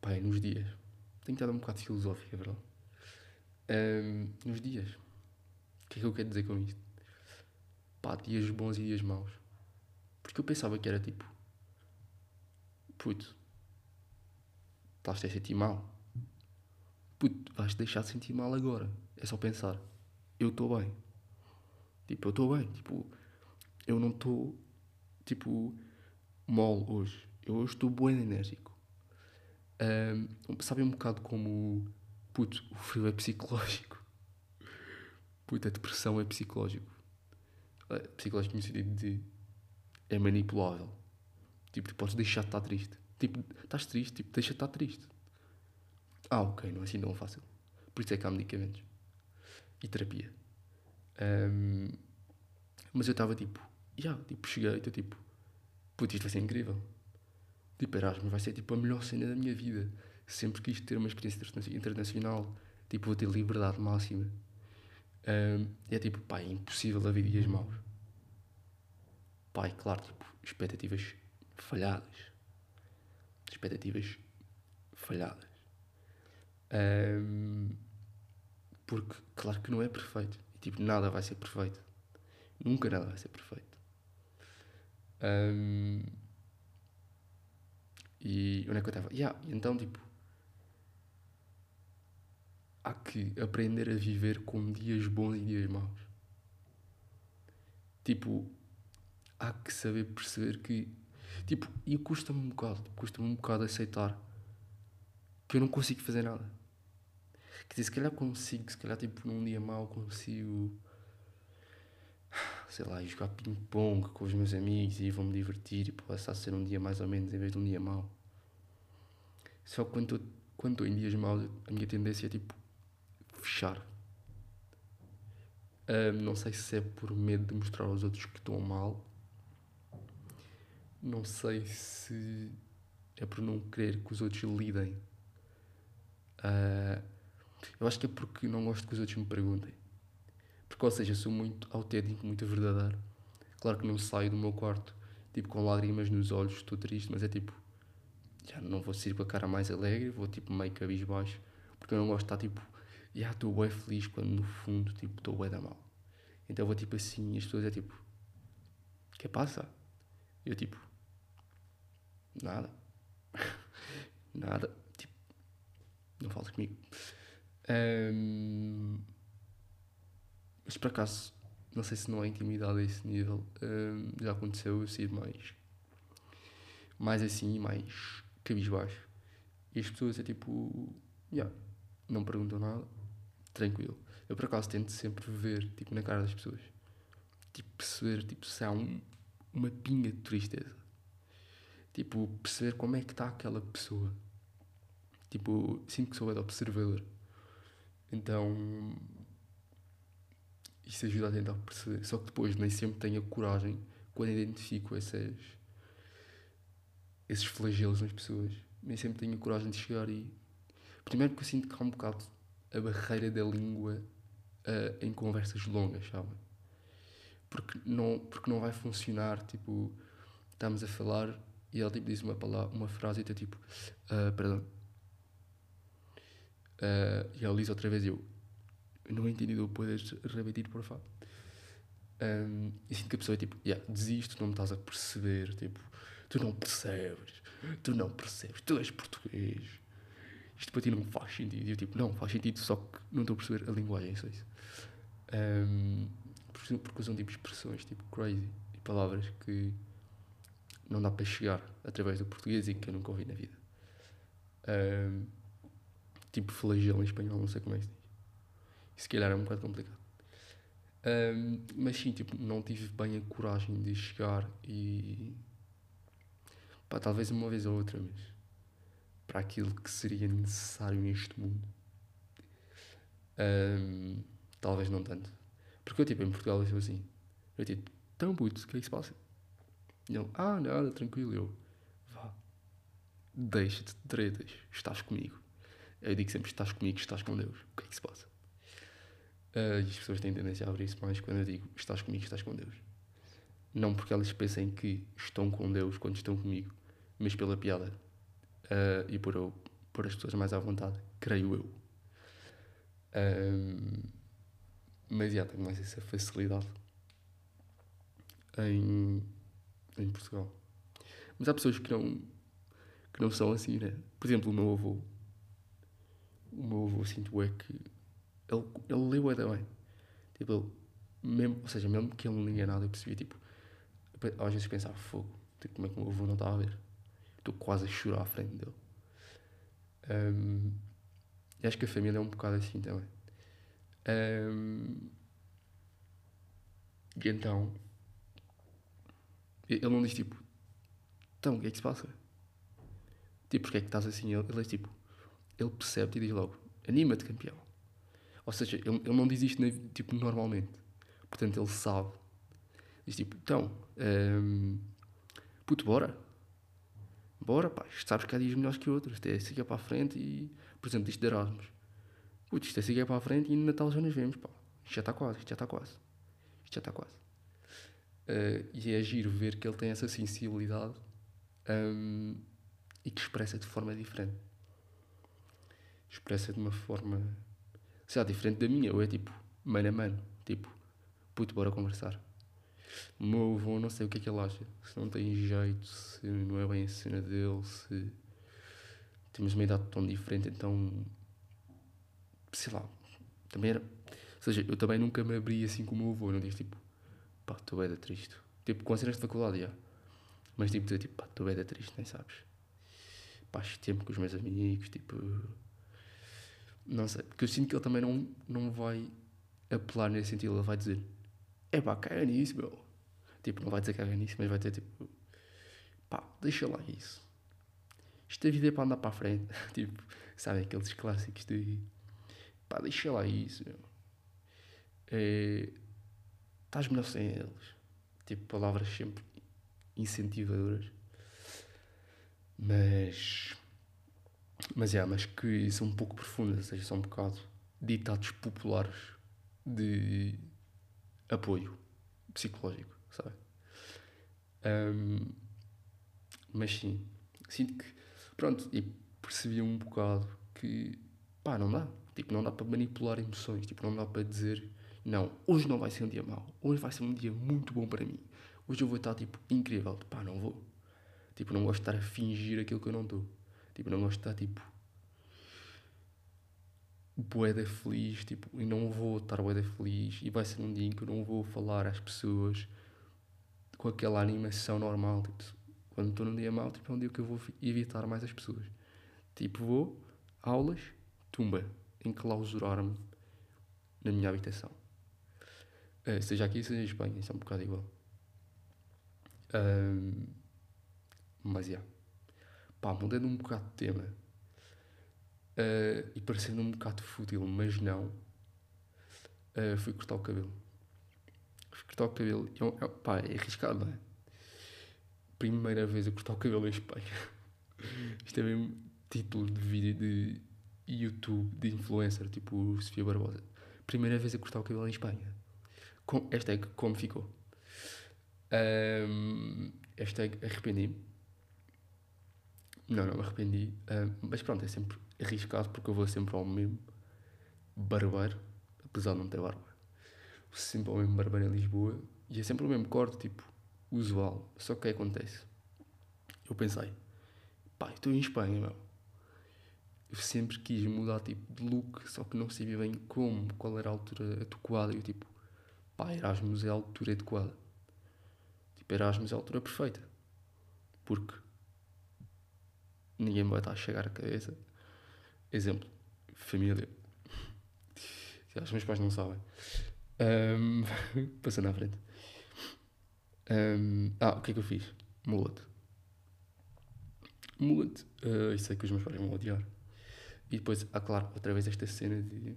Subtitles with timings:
[0.00, 0.66] pá, é nos dias.
[1.24, 2.58] Tenho estado um bocado de filosófica, é verdade?
[3.70, 4.90] Um, nos dias.
[4.90, 6.82] O que é que eu quero dizer com isto?
[8.02, 9.30] pá, dias bons e dias maus.
[10.22, 11.24] Porque eu pensava que era tipo,
[12.98, 13.34] puto,
[14.98, 15.88] estás-te a sentir mal.
[17.22, 18.90] Puto, vais-te deixar de sentir mal agora.
[19.16, 19.80] É só pensar,
[20.40, 20.92] eu estou bem.
[22.08, 22.66] Tipo, eu estou bem.
[22.72, 23.06] Tipo,
[23.86, 24.58] eu não estou,
[25.24, 25.72] tipo,
[26.48, 27.28] mole hoje.
[27.46, 28.76] Eu hoje estou bem enérgico.
[29.80, 31.88] Um, sabe um bocado como,
[32.32, 34.04] puto, o frio é psicológico.
[35.46, 36.90] Puto, a depressão é psicológico
[38.16, 39.22] psicológico no sentido de
[40.08, 40.88] é manipulável.
[41.70, 42.96] Tipo, tu podes deixar de estar triste.
[43.18, 45.11] Tipo, estás triste, tipo, deixa de estar triste.
[46.32, 47.42] Ah, ok, não é assim tão fácil.
[47.94, 48.82] Por isso é que há medicamentos.
[49.82, 50.32] E terapia.
[51.20, 51.90] Um,
[52.90, 53.60] mas eu estava tipo,
[54.00, 55.14] yeah, tipo, cheguei, estou tipo,
[55.94, 56.82] putz, isto vai ser incrível.
[57.78, 59.90] Tipo, Erasmus vai ser tipo a melhor cena da minha vida.
[60.26, 61.38] Sempre quis ter uma experiência
[61.76, 62.56] internacional.
[62.88, 64.26] Tipo, vou ter liberdade máxima.
[65.28, 67.74] Um, é tipo, pá, é impossível haver dias maus.
[69.52, 71.14] Pá, e claro, tipo, expectativas
[71.58, 72.32] falhadas.
[73.50, 74.16] Expectativas
[74.94, 75.51] falhadas.
[76.72, 77.70] Um,
[78.86, 80.38] porque, claro que não é perfeito.
[80.54, 81.80] E, tipo, nada vai ser perfeito.
[82.64, 83.78] Nunca nada vai ser perfeito.
[85.22, 86.02] Um,
[88.20, 89.12] e onde é que eu estava?
[89.12, 89.98] Yeah, então, tipo,
[92.84, 95.90] há que aprender a viver com dias bons e dias maus.
[98.04, 98.50] Tipo,
[99.38, 100.88] há que saber perceber que.
[101.46, 104.18] Tipo, e custa-me um bocado, custa-me um bocado aceitar
[105.48, 106.61] que eu não consigo fazer nada.
[107.72, 110.70] Quer dizer, se calhar consigo, se calhar tipo num dia mau consigo.
[112.68, 116.52] sei lá, jogar ping-pong com os meus amigos e vou-me divertir e possa a ser
[116.52, 118.06] um dia mais ou menos em vez de um dia mau.
[119.64, 122.54] Só que quando estou em dias maus, a minha tendência é tipo
[123.40, 123.80] fechar.
[125.88, 129.02] Um, não sei se é por medo de mostrar aos outros que estou mal.
[131.02, 132.52] Não sei se
[133.16, 134.92] é por não querer que os outros lidem.
[136.38, 137.11] Uh,
[137.78, 139.72] eu acho que é porque não gosto que os outros me perguntem.
[140.68, 142.98] Porque, ou seja, sou muito autêntico, muito verdadeiro.
[143.60, 144.94] Claro que não saio do meu quarto,
[145.32, 147.52] tipo, com lágrimas nos olhos, estou triste, mas é tipo,
[148.48, 151.40] já não vou sair com a cara mais alegre, vou tipo meio cabisbaixo,
[151.78, 152.60] porque eu não gosto de estar tipo,
[153.14, 155.78] já estou bem feliz quando no fundo tipo estou bem da mal.
[156.48, 157.94] Então vou tipo assim e as pessoas é tipo,
[159.12, 159.68] que passa?
[160.44, 160.76] Eu tipo,
[162.42, 162.68] nada,
[164.34, 165.12] nada, tipo,
[166.20, 166.76] não falas comigo.
[167.68, 168.98] Um,
[170.64, 171.32] mas por acaso,
[171.74, 175.54] não sei se não é intimidade a esse nível, um, já aconteceu eu ser mais,
[176.98, 179.08] mais assim, mais cabisbaixo.
[179.74, 180.94] E as pessoas é tipo,
[181.32, 181.52] yeah,
[182.08, 182.84] não perguntam nada,
[183.52, 183.98] tranquilo.
[184.28, 186.60] Eu por acaso tento sempre ver, tipo, na cara das pessoas,
[187.52, 189.00] tipo, perceber, tipo, se há um,
[189.52, 190.74] uma pinga de tristeza.
[191.92, 194.12] Tipo, perceber como é que está aquela pessoa.
[195.28, 197.02] Tipo, sinto que sou é observador.
[198.12, 198.54] Então,
[200.86, 202.04] isso ajuda a tentar perceber.
[202.04, 203.78] Só que depois nem sempre tenho a coragem,
[204.14, 205.34] quando identifico essas
[207.28, 208.52] esses flagelos nas pessoas.
[208.82, 210.30] Nem sempre tenho a coragem de chegar e.
[211.04, 212.24] Primeiro porque eu sinto que há um bocado
[212.72, 214.02] a barreira da língua
[214.66, 216.36] uh, em conversas longas, sabem?
[217.50, 219.92] Porque não, porque não vai funcionar, tipo,
[220.52, 221.38] estamos a falar
[221.72, 224.64] e ele tipo, diz uma, palavra, uma frase e está tipo, uh, perdão.
[226.82, 228.22] Uh, e ele diz outra vez eu,
[229.08, 231.04] não entendi, podes repetir, por favor?
[232.20, 235.54] Um, e sinto que a pessoa é tipo, yeah, desisto, não me estás a perceber,
[235.54, 235.80] tipo,
[236.32, 237.42] Tu não percebes.
[237.82, 238.62] Tu não percebes.
[238.62, 239.60] Tu és português.
[240.56, 241.66] Isto para ti não faz sentido.
[241.66, 244.26] E eu tipo, não, faz sentido, só que não estou a perceber a linguagem, só
[244.26, 244.46] isso.
[245.34, 246.08] Um,
[246.50, 249.74] porque, porque usam tipo expressões tipo crazy e palavras que
[250.88, 253.58] não dá para chegar através do português e que eu nunca ouvi na vida.
[254.68, 255.26] Um,
[256.32, 258.02] tipo flagelo em espanhol, não sei como é que se diz.
[258.96, 259.98] Se calhar é um bocado complicado.
[261.04, 265.34] Um, mas sim, tipo, não tive bem a coragem de chegar e
[266.92, 268.20] Pá, talvez uma vez ou outra, mas
[269.26, 271.66] para aquilo que seria necessário neste mundo,
[273.38, 274.22] um,
[274.60, 275.32] talvez não tanto.
[275.86, 277.02] Porque eu, tipo, em Portugal, eu assim,
[277.56, 279.14] eu tipo, tão puto, o que é que se passa?
[280.06, 281.56] E ele, ah, nada, tranquilo, eu,
[282.10, 282.30] vá,
[283.32, 285.41] deixa-te de tretas, estás comigo.
[286.02, 288.26] Eu digo sempre, estás comigo, estás com Deus, o que é que se passa?
[289.54, 292.24] Uh, e as pessoas têm tendência a abrir isso mais quando eu digo, estás comigo,
[292.24, 292.74] estás com Deus.
[293.72, 296.74] Não porque elas pensem que estão com Deus quando estão comigo,
[297.18, 297.92] mas pela piada
[298.64, 299.52] uh, e por, eu,
[299.92, 301.82] por as pessoas mais à vontade, creio eu.
[303.14, 304.02] Um,
[305.10, 306.66] mas já tenho mais essa facilidade
[308.58, 309.22] em,
[309.98, 310.50] em Portugal.
[311.38, 312.18] Mas há pessoas que não,
[313.12, 313.94] que não são assim, né?
[314.18, 314.98] Por exemplo, o meu avô.
[316.52, 317.72] O meu avô, sinto é que
[318.48, 319.66] ele, ele leu ainda bem.
[320.36, 320.72] Tipo, ele,
[321.22, 323.36] mesmo, ou seja, mesmo que ele não lia nada, eu percebia, tipo,
[324.38, 326.78] às vezes pensava, fogo, tipo, como é que o meu avô não está a ver?
[327.38, 328.74] Estou quase a chorar à frente dele.
[330.10, 330.72] Um,
[331.62, 333.08] e acho que a família é um bocado assim também.
[334.08, 335.10] Um,
[337.22, 337.72] e então,
[339.68, 340.36] ele não diz tipo,
[341.38, 342.08] então, o que é que se passa?
[343.48, 344.34] Tipo, porque é que estás assim?
[344.34, 344.88] Ele, ele tipo,
[345.62, 346.56] ele percebe e diz logo,
[346.88, 347.56] anima-te, campeão.
[348.44, 349.62] Ou seja, ele, ele não diz isto
[349.94, 350.68] tipo, normalmente.
[351.30, 352.10] Portanto, ele sabe.
[353.06, 354.78] Diz tipo, então, um,
[355.64, 356.16] puto, bora
[357.44, 360.18] bora, pá, sabes que há dias melhores que outros, isto é seguir para a frente
[360.18, 360.50] e,
[360.80, 361.66] por exemplo, isto de Erasmus.
[362.48, 364.48] Putz, isto é seguir para a frente e no Natal já nos vemos, pá.
[364.84, 365.92] Isto já está quase, isto já está quase.
[366.64, 367.14] Isto já está quase.
[368.28, 370.94] Uh, e é giro ver que ele tem essa sensibilidade
[371.68, 372.36] um,
[373.04, 374.34] e que expressa de forma diferente.
[376.12, 377.20] Expressa de uma forma,
[378.06, 379.32] sei lá, diferente da minha, ou é tipo,
[379.64, 380.70] mano a mano, tipo,
[381.34, 382.20] puto, bora conversar.
[383.18, 384.66] O meu avô, não sei o que é que ele acha.
[384.84, 388.12] Se não tem jeito, se não é bem a cena dele, se
[389.32, 390.92] temos uma idade tão diferente, então.
[392.52, 392.86] sei lá.
[393.48, 393.80] Também era.
[393.80, 396.30] Ou seja, eu também nunca me abri assim com o meu avô.
[396.30, 396.76] Não digo tipo,
[397.46, 398.36] pá, estou bem da triste.
[398.66, 399.70] Tipo, com cenas de faculdade, já.
[400.58, 402.34] Mas tipo, tipo, pá, estou bem da triste, nem sabes.
[403.50, 405.16] Pá, tempo com os meus amigos, tipo.
[406.86, 407.22] Não sei.
[407.22, 409.08] Porque eu sinto que ele também não, não vai
[409.70, 410.54] apelar nesse sentido.
[410.56, 411.00] Ele vai dizer
[411.72, 412.78] é pá, caga nisso, meu.
[413.42, 415.08] Tipo, não vai dizer caga nisso, mas vai ter tipo,
[416.08, 417.26] pá, deixa lá isso.
[418.28, 419.46] Isto a vida é para andar para a frente.
[419.72, 420.02] tipo,
[420.36, 421.78] sabe aqueles clássicos de,
[422.68, 423.78] pá, deixa lá isso, meu.
[425.10, 425.68] É,
[426.66, 427.74] estás melhor sem eles.
[428.26, 429.24] Tipo, palavras sempre
[429.96, 430.90] incentivadoras.
[432.58, 433.56] Mas.
[434.74, 437.38] Mas é, mas que são um pouco profundas, ou seja, são um bocado
[437.80, 438.94] ditados populares
[439.66, 440.38] de
[441.28, 441.76] apoio
[442.32, 443.34] psicológico, sabe?
[444.64, 445.26] Um,
[446.52, 447.00] mas sim,
[447.48, 447.84] sinto que,
[448.36, 448.82] pronto, e
[449.20, 450.98] percebi um bocado que,
[451.42, 451.86] pá, não dá.
[452.14, 454.70] Tipo, não dá para manipular emoções, tipo, não dá para dizer,
[455.04, 457.86] não, hoje não vai ser um dia mau, hoje vai ser um dia muito bom
[457.86, 458.18] para mim.
[458.68, 459.98] Hoje eu vou estar, tipo, incrível.
[460.08, 460.62] Pá, não vou.
[461.34, 463.26] Tipo, não gosto de estar a fingir aquilo que eu não estou.
[463.74, 464.60] Tipo, não gosto de estar, tipo,
[467.16, 470.90] boeda feliz, tipo, e não vou estar boeda feliz, e vai ser um dia em
[470.90, 472.68] que eu não vou falar às pessoas
[473.76, 475.44] com aquela animação normal, tipo,
[475.94, 478.32] quando estou num dia mau, tipo, é um dia que eu vou evitar mais as
[478.32, 478.64] pessoas.
[479.34, 480.00] Tipo, vou,
[480.42, 480.80] aulas,
[481.30, 481.64] tumba,
[482.04, 482.96] enclausurar-me
[484.02, 484.70] na minha habitação.
[486.06, 487.84] Uh, seja aqui, seja em Espanha, isso é um bocado igual.
[489.54, 490.26] Um,
[491.42, 491.68] mas.
[491.68, 491.86] Yeah.
[492.82, 494.02] Pá, mudando um bocado de tema
[495.56, 498.06] uh, e parecendo um bocado fútil, mas não,
[499.56, 500.52] uh, fui cortar o cabelo.
[501.70, 502.48] Fui cortar o cabelo.
[502.48, 503.98] É, é, pá, é arriscado, não é?
[505.38, 507.06] Primeira vez a cortar o cabelo em Espanha.
[508.26, 508.76] Isto é mesmo
[509.08, 510.40] título de vídeo de
[510.88, 513.42] YouTube de influencer, tipo Sofia Barbosa.
[513.86, 515.32] Primeira vez a cortar o cabelo em Espanha.
[516.04, 517.30] Com, hashtag como ficou.
[518.52, 521.11] Um, hashtag arrependi-me.
[522.92, 523.72] Não, não me arrependi.
[523.90, 526.78] Um, mas pronto, é sempre arriscado porque eu vou sempre ao mesmo
[527.74, 528.38] barbeiro,
[528.84, 529.60] apesar de não ter barba.
[530.50, 533.42] Vou sempre ao mesmo barbeiro em Lisboa e é sempre o mesmo corte, tipo,
[533.90, 534.46] usual.
[534.58, 535.40] Só que o que acontece?
[536.48, 536.92] Eu pensei,
[537.78, 538.76] pá, estou em Espanha, meu.
[540.10, 543.88] Eu sempre quis mudar tipo de look, só que não sabia bem como, qual era
[543.88, 544.92] a altura adequada.
[544.92, 545.26] Eu tipo,
[545.96, 547.54] pá, Erasmus é a altura adequada.
[548.76, 550.00] Tipo, Erasmus é a altura perfeita.
[551.06, 551.34] Porque
[553.22, 554.56] ninguém vai estar a chegar à cabeça.
[555.52, 555.88] Exemplo,
[556.34, 556.88] família.
[558.60, 559.38] Os meus pais não sabem.
[560.20, 560.84] Um,
[561.42, 561.96] passando à frente.
[563.50, 564.84] Um, ah, o que é que eu fiz?
[565.26, 565.60] Mullet.
[567.58, 568.04] Mullet.
[568.24, 569.62] Uh, isso é que os meus pais vão odiar.
[570.50, 572.56] E depois, ah, claro, outra vez esta cena de.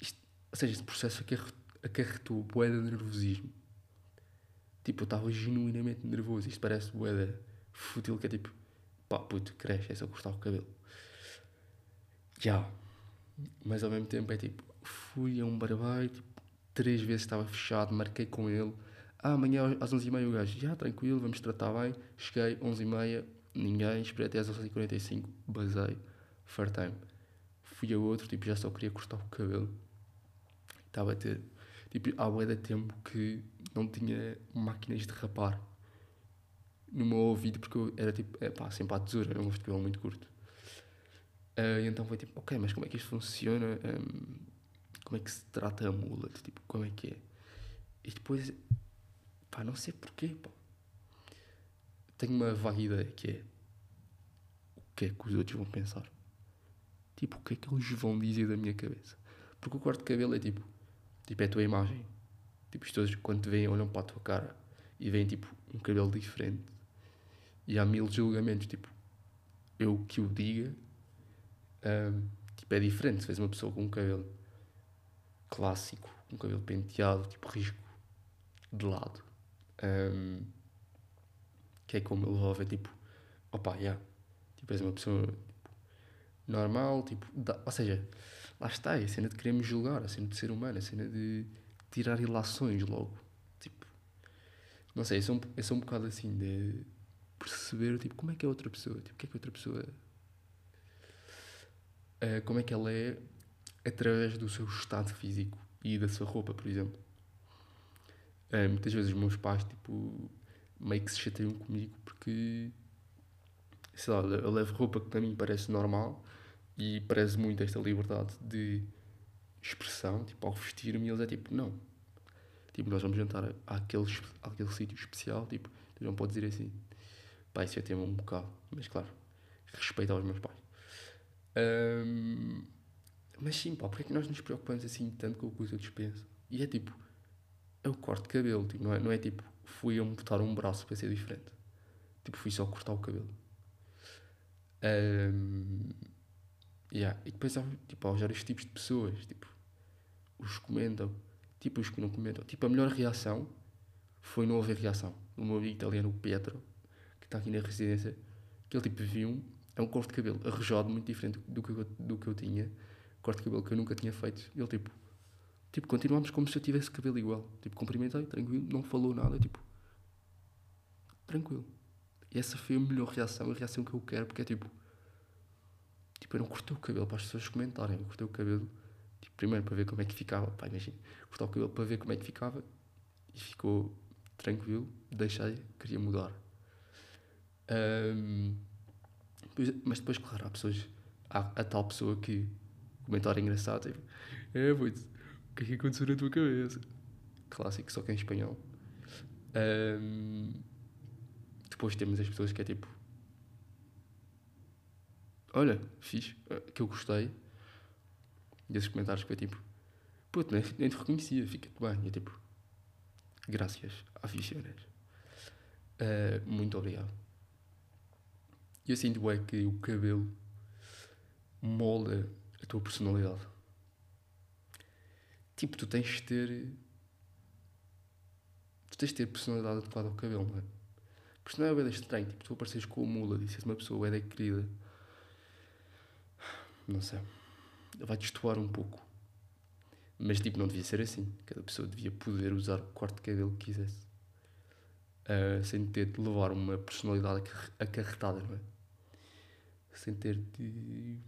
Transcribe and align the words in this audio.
Isto, 0.00 0.18
ou 0.52 0.58
seja, 0.58 0.72
este 0.72 0.84
processo 0.84 1.24
acarretou 1.82 2.42
bué 2.42 2.68
de 2.68 2.76
nervosismo. 2.76 3.50
Tipo, 4.84 5.02
eu 5.02 5.04
estava 5.04 5.30
genuinamente 5.30 6.06
nervoso. 6.06 6.48
Isto 6.48 6.60
parece 6.60 6.90
bué 6.92 7.34
fútil, 7.72 8.18
que 8.18 8.26
é 8.26 8.28
tipo, 8.28 8.52
pá, 9.18 9.18
puto, 9.20 9.54
cresce, 9.54 9.92
é 9.92 9.94
só 9.94 10.06
cortar 10.06 10.30
o 10.30 10.38
cabelo. 10.38 10.66
Já. 12.40 12.68
Mas 13.64 13.82
ao 13.82 13.90
mesmo 13.90 14.06
tempo 14.06 14.32
é 14.32 14.36
tipo, 14.36 14.62
fui 14.82 15.40
a 15.40 15.44
um 15.44 15.56
barbeiro, 15.58 16.08
tipo, 16.08 16.42
três 16.72 17.00
vezes 17.00 17.22
estava 17.22 17.44
fechado, 17.44 17.92
marquei 17.94 18.26
com 18.26 18.50
ele. 18.50 18.74
Ah, 19.18 19.32
amanhã 19.32 19.76
às 19.80 19.92
11h30 19.92 20.28
o 20.28 20.32
gajo, 20.32 20.60
já, 20.60 20.76
tranquilo, 20.76 21.20
vamos 21.20 21.40
tratar 21.40 21.72
bem. 21.72 21.94
Cheguei, 22.16 22.56
11h30, 22.56 23.24
ninguém, 23.54 24.02
esperei 24.02 24.26
até 24.26 24.38
às 24.38 24.50
11h45, 24.50 25.24
basei, 25.46 25.96
fair 26.44 26.70
time. 26.70 26.94
Fui 27.62 27.92
a 27.92 27.98
outro, 27.98 28.26
tipo, 28.28 28.44
já 28.44 28.56
só 28.56 28.70
queria 28.70 28.90
cortar 28.90 29.16
o 29.16 29.28
cabelo. 29.28 29.72
Estava 30.86 31.12
a 31.12 31.16
ter, 31.16 31.40
tipo, 31.90 32.10
há 32.20 32.30
bué 32.30 32.46
de 32.46 32.56
tempo 32.56 32.94
que 33.04 33.42
não 33.74 33.86
tinha 33.88 34.36
máquinas 34.52 35.06
de 35.06 35.12
rapar 35.12 35.60
no 36.94 37.04
meu 37.04 37.18
ouvido, 37.18 37.58
porque 37.58 37.76
eu 37.76 37.92
era 37.96 38.12
tipo, 38.12 38.38
é 38.42 38.48
pá, 38.48 38.70
sempre 38.70 38.94
à 38.94 39.00
tesoura, 39.00 39.30
era 39.30 39.42
um 39.42 39.50
cabelo 39.50 39.80
muito 39.80 39.98
curto. 39.98 40.26
Uh, 41.58 41.80
e 41.82 41.86
então 41.86 42.04
foi 42.04 42.16
tipo, 42.16 42.38
ok, 42.38 42.56
mas 42.58 42.72
como 42.72 42.86
é 42.86 42.88
que 42.88 42.96
isto 42.96 43.08
funciona? 43.08 43.78
Um, 43.84 44.36
como 45.04 45.16
é 45.16 45.20
que 45.20 45.30
se 45.30 45.42
trata 45.46 45.88
a 45.88 45.92
mula? 45.92 46.28
Tipo, 46.42 46.60
como 46.68 46.84
é 46.84 46.90
que 46.90 47.08
é? 47.08 47.16
E 48.04 48.10
depois, 48.10 48.52
pá, 49.50 49.64
não 49.64 49.74
sei 49.74 49.92
porquê, 49.92 50.28
pá. 50.28 50.50
Tenho 52.16 52.32
uma 52.32 52.54
vaga 52.54 52.80
ideia 52.80 53.04
que 53.04 53.30
é 53.30 53.42
o 54.76 54.82
que 54.94 55.06
é 55.06 55.08
que 55.08 55.28
os 55.28 55.34
outros 55.34 55.56
vão 55.56 55.66
pensar? 55.66 56.08
Tipo, 57.16 57.38
o 57.38 57.40
que 57.40 57.54
é 57.54 57.56
que 57.56 57.74
eles 57.74 57.90
vão 57.90 58.18
dizer 58.18 58.46
da 58.46 58.56
minha 58.56 58.74
cabeça? 58.74 59.16
Porque 59.60 59.76
o 59.76 59.80
corte 59.80 59.98
de 59.98 60.04
cabelo 60.04 60.34
é 60.34 60.38
tipo, 60.38 60.62
tipo, 61.26 61.42
é 61.42 61.46
a 61.46 61.48
tua 61.48 61.62
imagem. 61.62 62.04
Tipo, 62.70 62.84
as 62.84 62.90
pessoas 62.90 63.14
quando 63.16 63.42
te 63.42 63.48
veem 63.48 63.66
olham 63.66 63.88
para 63.88 64.02
a 64.02 64.04
tua 64.04 64.20
cara 64.20 64.56
e 65.00 65.10
veem 65.10 65.26
tipo 65.26 65.52
um 65.72 65.78
cabelo 65.78 66.10
diferente. 66.10 66.73
E 67.66 67.78
há 67.78 67.84
mil 67.84 68.10
julgamentos, 68.10 68.66
tipo, 68.66 68.88
eu 69.78 70.04
que 70.06 70.20
o 70.20 70.28
diga, 70.28 70.74
um, 71.84 72.28
tipo, 72.56 72.74
é 72.74 72.80
diferente. 72.80 73.22
Se 73.22 73.26
vês 73.26 73.38
uma 73.38 73.48
pessoa 73.48 73.72
com 73.72 73.84
um 73.84 73.88
cabelo 73.88 74.30
clássico, 75.48 76.10
um 76.32 76.36
cabelo 76.36 76.60
penteado, 76.60 77.28
tipo 77.28 77.48
risco 77.48 77.78
de 78.72 78.84
lado, 78.84 79.22
um, 79.82 80.42
que 81.86 81.96
é 81.96 82.00
como 82.00 82.26
ele 82.26 82.38
ouve, 82.38 82.62
é 82.62 82.66
tipo, 82.66 82.90
opa, 83.52 83.76
yeah. 83.76 84.00
tipo, 84.56 84.72
és 84.72 84.80
uma 84.80 84.92
pessoa 84.92 85.26
tipo, 85.26 85.70
normal, 86.48 87.02
tipo, 87.04 87.26
da, 87.32 87.60
ou 87.64 87.72
seja, 87.72 88.06
lá 88.58 88.66
está, 88.66 88.98
é 88.98 89.04
a 89.04 89.08
cena 89.08 89.28
de 89.28 89.36
queremos 89.36 89.66
julgar, 89.66 90.02
a 90.02 90.08
cena 90.08 90.26
de 90.26 90.36
ser 90.36 90.50
humano, 90.50 90.78
a 90.78 90.82
cena 90.82 91.08
de 91.08 91.46
tirar 91.90 92.20
ilações 92.20 92.82
logo, 92.82 93.16
tipo, 93.60 93.86
não 94.94 95.04
sei, 95.04 95.18
eu 95.18 95.22
sou 95.22 95.36
um, 95.36 95.40
eu 95.56 95.62
sou 95.62 95.76
um 95.76 95.80
bocado 95.80 96.06
assim 96.06 96.36
de 96.36 96.84
perceber, 97.44 97.98
tipo, 97.98 98.14
como 98.14 98.32
é 98.32 98.34
que 98.34 98.44
é 98.44 98.48
outra 98.48 98.70
pessoa, 98.70 98.96
tipo, 98.96 99.14
o 99.14 99.16
que 99.16 99.26
é 99.26 99.28
que 99.28 99.36
outra 99.36 99.50
pessoa 99.50 99.84
uh, 102.24 102.42
como 102.44 102.58
é 102.58 102.62
que 102.62 102.72
ela 102.72 102.90
é 102.90 103.18
através 103.84 104.38
do 104.38 104.48
seu 104.48 104.64
estado 104.66 105.12
físico 105.14 105.58
e 105.82 105.98
da 105.98 106.08
sua 106.08 106.26
roupa, 106.26 106.54
por 106.54 106.66
exemplo. 106.66 106.98
Uh, 108.50 108.68
muitas 108.68 108.92
vezes 108.92 109.12
os 109.12 109.18
meus 109.18 109.36
pais, 109.36 109.64
tipo, 109.64 110.30
meio 110.80 111.04
que 111.04 111.10
se 111.10 111.20
chateiam 111.20 111.52
comigo 111.52 111.94
porque, 112.04 112.70
sei 113.94 114.14
lá, 114.14 114.20
eu 114.20 114.50
levo 114.50 114.74
roupa 114.74 115.00
que 115.00 115.08
para 115.08 115.20
mim 115.20 115.34
parece 115.34 115.70
normal 115.70 116.24
e 116.78 117.00
parece 117.02 117.38
muito 117.38 117.62
esta 117.62 117.78
liberdade 117.78 118.34
de 118.40 118.82
expressão, 119.62 120.24
tipo, 120.24 120.46
ao 120.46 120.52
vestir-me, 120.52 121.08
eles 121.08 121.20
é 121.20 121.26
tipo, 121.26 121.54
não. 121.54 121.72
Tipo, 122.72 122.90
nós 122.90 123.02
vamos 123.02 123.16
jantar 123.16 123.54
àquele, 123.66 124.04
àquele 124.42 124.72
sítio 124.72 124.96
especial, 124.96 125.46
tipo, 125.46 125.70
tu 125.94 126.04
não 126.04 126.14
podes 126.14 126.36
ir 126.36 126.44
assim. 126.44 126.72
Pá, 127.54 127.64
isso 127.64 127.78
é 127.78 127.82
tema 127.82 128.02
um 128.02 128.12
bocado, 128.12 128.48
mas 128.70 128.88
claro, 128.88 129.08
respeito 129.72 130.12
aos 130.12 130.24
meus 130.24 130.40
pais. 130.40 130.58
Um, 131.56 132.64
mas 133.40 133.56
sim, 133.56 133.76
pá, 133.76 133.88
porque 133.88 134.02
é 134.02 134.06
que 134.06 134.12
nós 134.12 134.26
nos 134.26 134.40
preocupamos 134.40 134.84
assim 134.84 135.10
tanto 135.10 135.38
com 135.38 135.46
o 135.46 135.50
que 135.52 135.62
os 135.62 135.72
outros 135.72 135.90
pensam? 135.90 136.26
E 136.50 136.62
é 136.62 136.66
tipo, 136.66 136.92
o 137.84 137.94
corte 137.96 138.24
de 138.24 138.28
cabelo, 138.28 138.66
tipo, 138.66 138.82
não, 138.82 138.92
é, 138.92 138.98
não 138.98 139.12
é 139.12 139.18
tipo, 139.18 139.44
fui 139.64 140.00
amputar 140.00 140.40
um 140.40 140.52
braço 140.52 140.84
para 140.84 140.96
ser 140.96 141.08
diferente. 141.08 141.44
Tipo, 142.24 142.36
fui 142.38 142.50
só 142.50 142.66
cortar 142.66 142.92
o 142.92 142.98
cabelo. 142.98 143.28
Um, 144.82 145.90
yeah. 146.92 147.18
E 147.24 147.30
depois 147.30 147.56
há, 147.56 147.64
tipo, 147.86 148.08
há 148.08 148.12
vários 148.12 148.42
tipos 148.42 148.64
de 148.64 148.70
pessoas, 148.70 149.24
tipo, 149.26 149.46
os 150.38 150.58
que 150.58 150.64
comentam, 150.66 151.14
tipo, 151.60 151.80
os 151.80 151.88
que 151.88 152.00
não 152.00 152.08
comentam. 152.08 152.44
Tipo, 152.44 152.66
a 152.66 152.68
melhor 152.68 152.88
reação 152.88 153.48
foi 154.20 154.46
não 154.46 154.58
haver 154.58 154.76
reação. 154.76 155.14
O 155.36 155.44
meu 155.44 155.58
amigo 155.58 155.74
italiano, 155.74 156.08
o 156.08 156.12
Pietro, 156.12 156.62
está 157.34 157.38
aqui 157.38 157.50
na 157.50 157.60
residência, 157.60 158.16
que 158.68 158.76
ele 158.76 158.88
tipo 158.88 159.02
viu, 159.02 159.44
é 159.74 159.82
um 159.82 159.86
corte 159.86 160.08
de 160.10 160.14
cabelo 160.14 160.40
arrojado 160.46 160.88
muito 160.88 161.06
diferente 161.06 161.38
do 161.48 161.62
que 161.62 161.70
eu, 161.70 161.84
do 161.98 162.16
que 162.16 162.26
eu 162.28 162.34
tinha, 162.34 162.70
corte 163.20 163.38
de 163.38 163.44
cabelo 163.44 163.62
que 163.62 163.72
eu 163.72 163.76
nunca 163.76 163.94
tinha 163.94 164.12
feito. 164.12 164.50
Ele 164.54 164.66
tipo, 164.66 164.90
tipo, 165.72 165.88
continuamos 165.88 166.30
como 166.30 166.48
se 166.48 166.56
eu 166.56 166.62
tivesse 166.62 166.90
cabelo 166.90 167.18
igual. 167.18 167.50
Tipo, 167.60 167.76
cumprimentei, 167.76 168.24
tranquilo, 168.24 168.66
não 168.70 168.82
falou 168.82 169.14
nada, 169.14 169.38
tipo, 169.38 169.58
tranquilo. 171.26 171.64
E 172.32 172.38
essa 172.38 172.56
foi 172.56 172.76
a 172.76 172.80
melhor 172.80 173.08
reação, 173.08 173.50
a 173.50 173.54
reação 173.54 173.84
que 173.84 173.94
eu 173.94 174.00
quero, 174.00 174.26
porque 174.26 174.42
é 174.42 174.44
tipo, 174.44 174.70
tipo, 176.20 176.36
eu 176.36 176.40
não 176.40 176.46
cortei 176.46 176.76
o 176.76 176.80
cabelo 176.80 177.06
para 177.06 177.16
as 177.16 177.24
pessoas 177.24 177.48
comentarem, 177.48 177.98
eu 177.98 178.04
cortei 178.04 178.24
o 178.24 178.30
cabelo, 178.30 178.70
tipo, 179.20 179.36
primeiro 179.36 179.64
para 179.64 179.74
ver 179.74 179.84
como 179.86 180.00
é 180.02 180.04
que 180.04 180.14
ficava, 180.14 180.50
pá, 180.52 180.68
imagina, 180.68 180.96
cortar 181.28 181.44
o 181.46 181.48
cabelo 181.48 181.68
para 181.68 181.84
ver 181.84 181.98
como 181.98 182.12
é 182.12 182.16
que 182.16 182.24
ficava, 182.24 182.64
e 183.34 183.40
ficou 183.40 183.92
tranquilo, 184.36 184.88
deixei, 185.10 185.58
queria 185.78 185.98
mudar. 185.98 186.43
Um, 187.70 188.56
mas 189.84 190.00
depois, 190.00 190.18
claro, 190.18 190.46
há 190.46 190.50
pessoas, 190.50 190.88
há 191.30 191.40
a 191.54 191.64
tal 191.64 191.84
pessoa 191.84 192.16
que 192.16 192.48
comentário 193.04 193.40
engraçado, 193.40 193.92
tipo, 193.92 194.00
é, 194.52 194.74
putz, 194.74 195.02
o 195.50 195.54
que 195.54 195.62
é 195.62 195.66
que 195.66 195.74
aconteceu 195.74 196.06
na 196.06 196.16
tua 196.16 196.30
cabeça? 196.30 196.80
Clássico, 197.50 197.92
só 197.92 198.02
que 198.02 198.12
em 198.12 198.16
espanhol. 198.16 198.58
Um, 199.54 200.52
depois 201.70 201.94
temos 201.94 202.18
as 202.18 202.28
pessoas 202.28 202.52
que 202.52 202.60
é 202.60 202.64
tipo, 202.64 202.88
olha, 205.52 205.80
fiz, 206.00 206.34
eh, 206.50 206.60
que 206.72 206.82
eu 206.82 206.86
gostei. 206.86 207.30
E 208.68 208.76
esses 208.76 208.88
comentários 208.88 209.22
que 209.24 209.28
foi 209.28 209.36
tipo, 209.36 209.60
puto, 210.32 210.54
nem, 210.54 210.64
nem 210.78 210.88
te 210.88 210.96
reconhecia, 210.96 211.46
fica-te 211.46 211.80
bem. 211.80 212.04
E 212.04 212.08
é 212.08 212.10
tipo, 212.10 212.40
graças, 213.48 213.92
aficiones. 214.22 214.82
Uh, 216.00 216.48
muito 216.50 216.76
obrigado. 216.76 217.23
E 218.86 218.90
eu 218.90 218.96
sinto 218.96 219.30
é 219.30 219.38
que 219.38 219.64
o 219.64 219.78
cabelo 219.78 220.30
molda 221.60 222.28
a 222.62 222.66
tua 222.66 222.80
personalidade. 222.80 223.40
Tipo, 225.56 225.76
tu 225.76 225.86
tens 225.86 226.06
de 226.06 226.22
ter. 226.22 226.68
Tu 228.90 228.98
tens 228.98 229.08
de 229.08 229.14
ter 229.14 229.26
personalidade 229.26 229.78
adequada 229.78 230.08
ao 230.08 230.14
cabelo, 230.14 230.46
não 230.46 230.58
é? 230.58 230.62
Porque 231.42 231.56
senão 231.56 231.68
é 231.68 231.74
bem 231.74 231.88
estranho. 231.88 232.26
Tipo, 232.26 232.44
tu 232.44 232.52
apareces 232.54 232.84
com 232.84 233.04
a 233.04 233.06
mula 233.06 233.42
e 233.42 233.48
se 233.48 233.64
uma 233.64 233.74
pessoa 233.74 234.06
é 234.08 234.10
da 234.10 234.20
querida. 234.20 234.68
Não 236.86 237.00
sei. 237.00 237.20
Vai 237.98 238.16
destoar 238.18 238.58
um 238.58 238.68
pouco. 238.68 239.02
Mas, 240.18 240.40
tipo, 240.40 240.58
não 240.58 240.66
devia 240.66 240.84
ser 240.84 241.00
assim. 241.00 241.32
Cada 241.46 241.62
pessoa 241.62 241.88
devia 241.88 242.10
poder 242.10 242.52
usar 242.52 242.78
o 242.78 242.86
corte 242.92 243.16
de 243.16 243.22
cabelo 243.22 243.52
que 243.52 243.66
quisesse. 243.66 244.04
Uh, 245.24 245.64
sem 245.64 245.86
ter 245.86 246.06
de 246.06 246.20
levar 246.20 246.52
uma 246.52 246.76
personalidade 246.76 247.50
acarretada, 247.78 248.40
não 248.40 248.56
é? 248.56 248.73
Sem 249.94 250.14
ter 250.14 250.36
de. 250.36 251.18